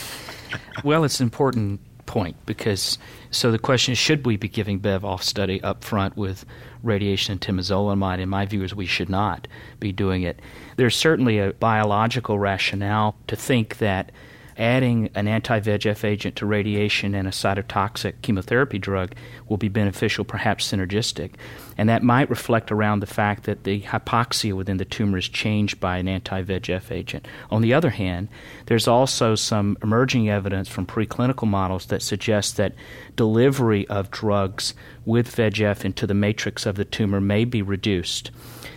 Well, 0.83 1.05
it's 1.05 1.21
an 1.21 1.25
important 1.25 1.81
point 2.05 2.37
because 2.45 2.99
so 3.31 3.51
the 3.51 3.59
question 3.59 3.93
is 3.93 3.99
should 3.99 4.27
we 4.27 4.37
be 4.37 4.49
giving 4.49 4.79
Bev 4.79 5.03
off 5.05 5.23
study 5.23 5.63
up 5.63 5.83
front 5.83 6.17
with 6.17 6.45
radiation 6.83 7.33
and 7.33 7.41
temozolomide? 7.41 8.19
In 8.19 8.29
my 8.29 8.45
view, 8.45 8.63
is 8.63 8.75
we 8.75 8.87
should 8.87 9.09
not 9.09 9.49
be 9.81 9.93
doing 9.93 10.23
it. 10.23 10.41
There's 10.77 10.95
certainly 10.95 11.39
a 11.39 11.55
biological 11.55 12.39
rationale 12.39 13.17
to 13.29 13.37
think 13.37 13.79
that 13.79 14.13
adding 14.59 15.11
an 15.15 15.29
anti 15.29 15.61
VEGF 15.61 16.05
agent 16.05 16.37
to 16.37 16.47
radiation 16.47 17.15
and 17.15 17.27
a 17.27 17.31
cytotoxic 17.31 18.15
chemotherapy 18.23 18.79
drug 18.79 19.15
will 19.49 19.57
be 19.57 19.69
beneficial, 19.69 20.25
perhaps 20.25 20.71
synergistic. 20.71 21.33
And 21.77 21.89
that 21.89 22.03
might 22.03 22.31
reflect 22.31 22.71
around 22.71 23.01
the 23.01 23.07
fact 23.07 23.45
that 23.45 23.65
the 23.65 23.83
hypoxia 23.83 24.53
within 24.55 24.77
the 24.77 24.85
tumor 24.85 25.19
is 25.19 25.29
changed 25.29 25.81
by 25.81 25.99
an 25.99 26.09
anti 26.09 26.43
VEGF 26.43 26.91
agent. 26.91 27.27
On 27.51 27.63
the 27.63 27.75
other 27.75 27.91
hand, 27.91 28.29
there's 28.67 28.89
also 28.89 29.35
some 29.35 29.77
emerging 29.83 30.29
evidence 30.31 30.69
from 30.69 30.87
preclinical 30.87 31.49
models 31.49 31.87
that 31.87 32.03
suggests 32.03 32.53
that 32.55 32.75
delivery 33.17 33.87
of 33.89 34.11
drugs 34.11 34.75
with 35.05 35.35
VEGF 35.35 35.85
into 35.85 36.07
the 36.07 36.15
matrix 36.15 36.67
of 36.67 36.77
the 36.77 36.85
tumor 36.85 37.21
may 37.21 37.45
be 37.45 37.63
reduced. 37.63 38.31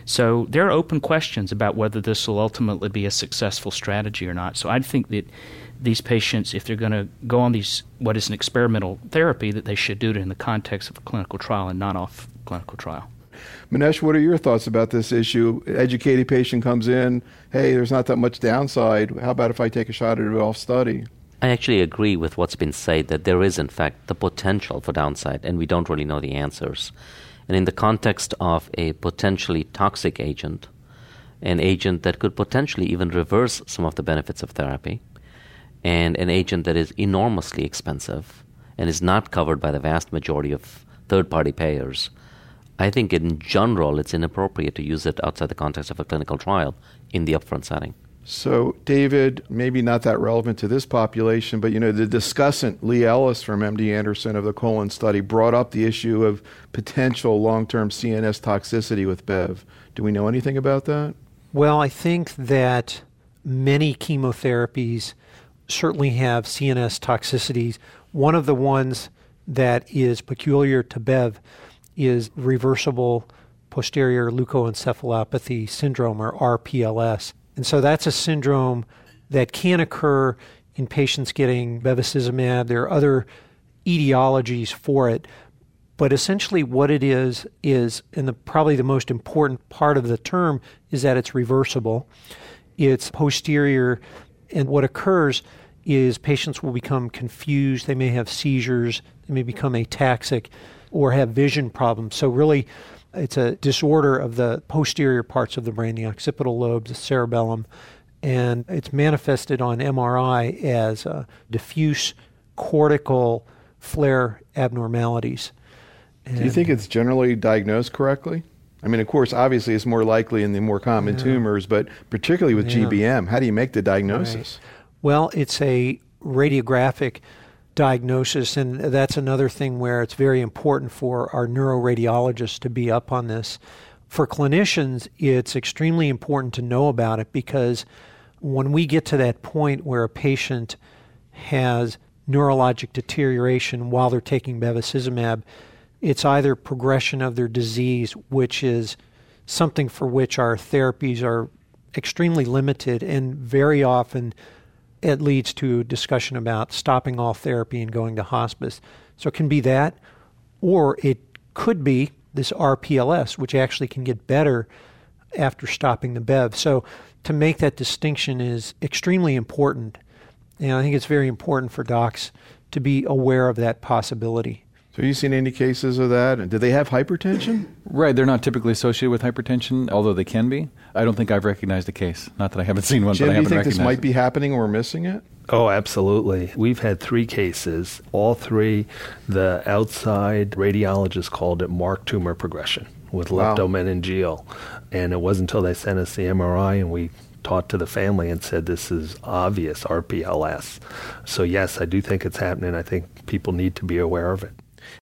So 0.06 0.48
there 0.50 0.66
are 0.66 0.72
open 0.72 1.02
questions 1.02 1.52
about 1.52 1.76
whether 1.76 2.00
this 2.00 2.28
will 2.28 2.40
ultimately 2.40 2.88
be 2.88 3.06
a 3.06 3.12
successful 3.12 3.72
strategy 3.72 4.26
or 4.28 4.34
not. 4.34 4.56
So 4.56 4.70
I 4.70 4.80
think 4.80 5.10
that 5.10 5.28
these 5.80 6.02
patients, 6.02 6.54
if 6.54 6.64
they're 6.64 6.76
going 6.76 6.92
to 6.92 7.08
go 7.26 7.40
on 7.40 7.52
these 7.52 7.84
what 8.00 8.18
is 8.18 8.28
an 8.28 8.34
experimental 8.34 9.00
therapy, 9.12 9.52
that 9.52 9.66
they 9.66 9.76
should 9.76 10.00
do 10.00 10.10
it 10.10 10.18
in 10.18 10.30
the 10.30 10.36
context 10.36 10.90
of 10.90 10.98
a 10.98 11.02
clinical 11.02 11.40
trial 11.40 11.68
and 11.70 11.80
not 11.80 11.96
off 11.96 12.28
clinical 12.46 12.78
trial. 12.78 13.10
Minesh, 13.72 14.02
what 14.02 14.16
are 14.16 14.20
your 14.20 14.38
thoughts 14.38 14.66
about 14.66 14.90
this 14.90 15.12
issue? 15.12 15.62
Educated 15.68 16.28
patient 16.28 16.64
comes 16.64 16.88
in, 16.88 17.22
hey, 17.52 17.74
there's 17.74 17.92
not 17.92 18.08
that 18.08 18.18
much 18.18 18.40
downside. 18.40 19.12
How 19.20 19.32
about 19.32 19.52
if 19.52 19.60
I 19.60 19.70
take 19.70 19.90
a 19.90 19.94
shot 19.94 20.20
at 20.20 20.26
it 20.26 20.34
off 20.34 20.58
study? 20.58 21.06
I 21.42 21.50
actually 21.50 21.82
agree 21.82 22.16
with 22.16 22.38
what's 22.38 22.56
been 22.56 22.74
said 22.74 23.10
that 23.10 23.24
there 23.26 23.44
is, 23.44 23.60
in 23.60 23.68
fact, 23.68 24.08
the 24.08 24.16
potential 24.16 24.82
for 24.82 24.92
downside, 24.92 25.42
and 25.44 25.58
we 25.58 25.68
don't 25.68 25.88
really 25.88 26.06
know 26.06 26.20
the 26.20 26.34
answers. 26.34 26.92
And 27.48 27.56
in 27.56 27.66
the 27.66 27.72
context 27.72 28.34
of 28.40 28.72
a 28.76 28.94
potentially 28.94 29.66
toxic 29.66 30.20
agent, 30.20 30.68
an 31.42 31.60
agent 31.60 32.02
that 32.02 32.18
could 32.18 32.36
potentially 32.36 32.88
even 32.88 33.10
reverse 33.10 33.62
some 33.68 33.86
of 33.86 33.96
the 33.96 34.04
benefits 34.04 34.42
of 34.42 34.52
therapy, 34.52 35.02
and 35.84 36.18
an 36.18 36.30
agent 36.30 36.66
that 36.66 36.76
is 36.76 36.92
enormously 36.92 37.64
expensive 37.64 38.44
and 38.78 38.90
is 38.90 39.02
not 39.02 39.32
covered 39.32 39.60
by 39.60 39.72
the 39.72 39.80
vast 39.80 40.12
majority 40.12 40.52
of 40.52 40.86
third 41.08 41.30
party 41.30 41.52
payers, 41.52 42.10
I 42.80 42.90
think 42.90 43.14
in 43.14 43.40
general 43.40 44.00
it's 44.00 44.14
inappropriate 44.14 44.76
to 44.76 44.84
use 44.84 45.06
it 45.06 45.20
outside 45.24 45.50
the 45.50 45.56
context 45.56 45.90
of 45.90 46.00
a 46.00 46.06
clinical 46.06 46.38
trial 46.38 46.76
in 47.12 47.26
the 47.26 47.34
upfront 47.34 47.66
setting. 47.66 47.96
So, 48.30 48.76
David, 48.84 49.46
maybe 49.50 49.82
not 49.82 50.02
that 50.02 50.20
relevant 50.20 50.60
to 50.60 50.68
this 50.68 50.86
population, 50.86 51.62
but 51.62 51.72
you 51.72 51.80
know, 51.80 51.94
the 51.94 52.06
discussant 52.06 52.80
Lee 52.82 53.06
Ellis 53.06 53.42
from 53.42 53.62
MD 53.62 53.98
Anderson 53.98 54.36
of 54.36 54.44
the 54.44 54.52
colon 54.52 54.90
study 54.90 55.22
brought 55.22 55.54
up 55.54 55.72
the 55.72 55.86
issue 55.86 56.26
of 56.26 56.44
potential 56.74 57.42
long-term 57.42 57.90
CNS 57.90 58.42
toxicity 58.42 59.08
with 59.08 59.26
Bev. 59.26 59.66
Do 59.96 60.04
we 60.04 60.12
know 60.12 60.28
anything 60.28 60.58
about 60.58 60.84
that? 60.86 61.16
Well, 61.54 61.80
I 61.80 61.88
think 61.88 62.36
that 62.36 63.02
many 63.46 63.96
chemotherapies 63.96 65.14
certainly 65.68 66.12
have 66.12 66.46
CNS 66.46 67.00
toxicities. 67.00 67.78
One 68.12 68.36
of 68.36 68.46
the 68.46 68.56
ones 68.56 69.10
that 69.48 69.90
is 69.94 70.22
peculiar 70.22 70.84
to 70.84 71.00
BEV 71.00 71.40
is 71.96 72.30
reversible 72.36 73.28
posterior 73.70 74.32
leukoencephalopathy 74.32 75.70
syndrome, 75.70 76.22
or 76.22 76.34
RPLS. 76.34 77.34
And 77.56 77.66
so 77.66 77.82
that's 77.82 78.08
a 78.08 78.12
syndrome 78.12 78.86
that 79.30 79.52
can 79.52 79.80
occur 79.80 80.36
in 80.76 80.88
patients 80.88 81.32
getting 81.32 81.82
bevacizumab. 81.82 82.68
There 82.68 82.84
are 82.84 82.92
other 82.92 83.26
etiologies 83.86 84.72
for 84.72 85.10
it. 85.10 85.28
But 85.98 86.14
essentially, 86.14 86.64
what 86.64 86.92
it 86.92 87.04
is, 87.04 87.48
is, 87.64 88.04
and 88.14 88.28
the, 88.28 88.34
probably 88.34 88.76
the 88.76 88.84
most 88.84 89.10
important 89.10 89.68
part 89.70 89.98
of 89.98 90.08
the 90.08 90.18
term 90.18 90.62
is 90.92 91.02
that 91.02 91.18
it's 91.18 91.34
reversible. 91.34 92.08
It's 92.78 93.10
posterior, 93.10 94.00
and 94.52 94.68
what 94.68 94.84
occurs 94.84 95.44
is 95.86 96.18
patients 96.18 96.62
will 96.62 96.74
become 96.74 97.10
confused. 97.10 97.88
They 97.88 97.96
may 97.96 98.10
have 98.10 98.30
seizures, 98.30 99.02
they 99.28 99.34
may 99.34 99.44
become 99.44 99.74
ataxic, 99.74 100.48
or 100.92 101.12
have 101.12 101.30
vision 101.30 101.70
problems. 101.70 102.16
So, 102.16 102.30
really, 102.30 102.68
it's 103.14 103.38
a 103.38 103.56
disorder 103.56 104.18
of 104.18 104.36
the 104.36 104.62
posterior 104.68 105.24
parts 105.24 105.58
of 105.58 105.66
the 105.66 105.72
brain, 105.72 105.96
the 105.96 106.06
occipital 106.06 106.60
lobes, 106.60 106.90
the 106.90 106.96
cerebellum, 106.96 107.66
and 108.22 108.66
it's 108.68 108.92
manifested 108.92 109.62
on 109.62 109.80
MRI 109.80 110.64
as 110.64 111.08
diffuse 111.50 112.14
cortical 112.56 113.48
FLAIR 113.80 114.42
abnormalities. 114.56 115.52
Do 116.26 116.44
you 116.44 116.52
think 116.52 116.68
it's 116.68 116.88
generally 116.88 117.36
diagnosed 117.36 117.94
correctly? 117.94 118.44
I 118.88 118.90
mean, 118.90 119.02
of 119.02 119.08
course, 119.08 119.34
obviously 119.34 119.74
it's 119.74 119.86
more 119.86 120.06
likely 120.06 120.44
in 120.44 120.54
the 120.54 120.62
more 120.62 120.80
common 120.80 121.18
Yeah. 121.18 121.24
tumors, 121.26 121.66
but 121.66 121.90
particularly 122.10 122.56
with 122.56 122.68
Yeah. 122.70 122.86
GBM, 122.86 123.28
how 123.28 123.38
do 123.38 123.46
you 123.46 123.52
make 123.52 123.74
the 123.74 123.82
diagnosis? 123.82 124.62
Well, 125.02 125.30
it's 125.34 125.62
a 125.62 126.00
radiographic 126.24 127.18
diagnosis, 127.76 128.56
and 128.56 128.80
that's 128.80 129.18
another 129.18 129.50
thing 129.50 129.78
where 129.78 130.02
it's 130.02 130.14
very 130.14 130.40
important 130.40 130.94
for 130.94 131.30
our 131.36 131.48
neuroradiologists 131.48 132.60
to 132.60 132.70
be 132.70 132.90
up 132.90 133.12
on 133.12 133.28
this. 133.28 133.60
For 134.08 134.26
clinicians, 134.26 135.10
it's 135.20 135.54
extremely 135.54 136.08
important 136.08 136.54
to 136.54 136.62
know 136.62 136.88
about 136.88 137.20
it 137.20 137.34
because 137.34 137.86
when 138.40 138.72
we 138.72 138.86
get 138.86 139.04
to 139.08 139.18
that 139.18 139.42
point 139.42 139.86
where 139.86 140.06
a 140.06 140.10
patient 140.10 140.78
has 141.34 141.98
neurologic 142.30 142.94
deterioration 142.94 143.90
while 143.90 144.10
they're 144.10 144.22
taking 144.22 144.62
bevacizumab, 144.62 145.42
it's 146.02 146.26
either 146.26 146.56
progression 146.56 147.22
of 147.22 147.36
their 147.36 147.48
disease, 147.48 148.14
which 148.30 148.64
is 148.64 148.98
something 149.46 149.90
for 149.90 150.08
which 150.08 150.38
our 150.38 150.56
therapies 150.56 151.24
are 151.24 151.50
extremely 151.96 152.46
limited 152.46 153.02
and 153.02 153.34
very 153.36 153.84
often 153.84 154.34
it 155.02 155.22
leads 155.22 155.54
to 155.54 155.84
discussion 155.84 156.38
about 156.38 156.72
stopping 156.72 157.20
all 157.20 157.34
therapy 157.34 157.82
and 157.82 157.92
going 157.92 158.16
to 158.16 158.24
hospice. 158.24 158.82
So 159.16 159.30
it 159.30 159.34
can 159.34 159.48
be 159.48 159.60
that, 159.62 159.98
or 160.62 160.98
it 161.04 161.20
could 161.54 161.84
be 161.84 162.12
this 162.34 162.52
RPLS, 162.52 163.38
which 163.38 163.56
actually 163.56 163.88
can 163.88 164.04
get 164.04 164.28
better 164.28 164.68
after 165.38 165.68
stopping 165.68 166.14
the 166.14 166.22
BEV. 166.22 166.56
So 166.56 166.84
to 167.24 167.34
make 167.34 167.58
that 167.58 167.76
distinction 167.76 168.42
is 168.42 168.74
extremely 168.82 169.36
important. 169.36 169.98
And 170.60 170.74
I 170.74 170.82
think 170.82 170.96
it's 170.96 171.06
very 171.06 171.28
important 171.28 171.72
for 171.72 171.84
docs 171.84 172.32
to 172.72 172.80
be 172.80 173.04
aware 173.06 173.50
of 173.50 173.56
that 173.58 173.82
possibility. 173.82 174.66
So, 174.98 175.04
you 175.04 175.14
seen 175.14 175.32
any 175.32 175.52
cases 175.52 176.00
of 176.00 176.10
that? 176.10 176.40
And 176.40 176.50
do 176.50 176.58
they 176.58 176.72
have 176.72 176.90
hypertension? 176.90 177.68
Right, 177.86 178.16
they're 178.16 178.26
not 178.26 178.42
typically 178.42 178.72
associated 178.72 179.12
with 179.12 179.22
hypertension, 179.22 179.92
although 179.92 180.14
they 180.14 180.24
can 180.26 180.50
be. 180.50 180.70
I 180.96 181.06
don't 181.06 181.14
think 181.14 181.30
I've 181.30 181.46
recognized 181.46 181.88
a 181.88 181.92
case. 181.92 182.32
Not 182.40 182.52
that 182.54 182.60
I 182.60 182.64
haven't 182.64 182.82
seen 182.92 183.06
one, 183.06 183.14
Jim, 183.14 183.28
but 183.28 183.34
I 183.36 183.36
do 183.38 183.44
you 183.44 183.48
think 183.50 183.64
this 183.64 183.78
might 183.78 184.00
it. 184.00 184.02
be 184.02 184.14
happening 184.14 184.54
or 184.54 184.62
we're 184.62 184.68
missing 184.70 185.06
it? 185.06 185.22
Oh, 185.50 185.70
absolutely. 185.70 186.52
We've 186.56 186.80
had 186.80 187.00
three 187.00 187.28
cases. 187.28 188.02
All 188.12 188.34
three, 188.34 188.88
the 189.30 189.62
outside 189.68 190.52
radiologist 190.52 191.30
called 191.30 191.62
it 191.62 191.70
marked 191.70 192.08
tumor 192.10 192.34
progression 192.34 192.88
with 193.12 193.30
Wow. 193.30 193.56
leptomeningeal. 193.56 194.46
And 194.92 195.14
it 195.14 195.22
wasn't 195.22 195.52
until 195.52 195.62
they 195.62 195.76
sent 195.76 196.00
us 196.00 196.16
the 196.16 196.24
MRI 196.24 196.80
and 196.80 196.90
we 196.92 197.12
talked 197.44 197.70
to 197.70 197.78
the 197.78 197.86
family 197.86 198.32
and 198.32 198.42
said 198.44 198.66
this 198.66 198.90
is 198.92 199.16
obvious 199.24 199.84
RPLS. 199.84 200.80
So, 201.24 201.44
yes, 201.44 201.80
I 201.80 201.86
do 201.86 202.02
think 202.02 202.26
it's 202.26 202.38
happening. 202.38 202.74
I 202.74 202.82
think 202.82 203.28
people 203.28 203.54
need 203.54 203.76
to 203.76 203.86
be 203.86 204.00
aware 204.00 204.32
of 204.32 204.44
it. 204.44 204.54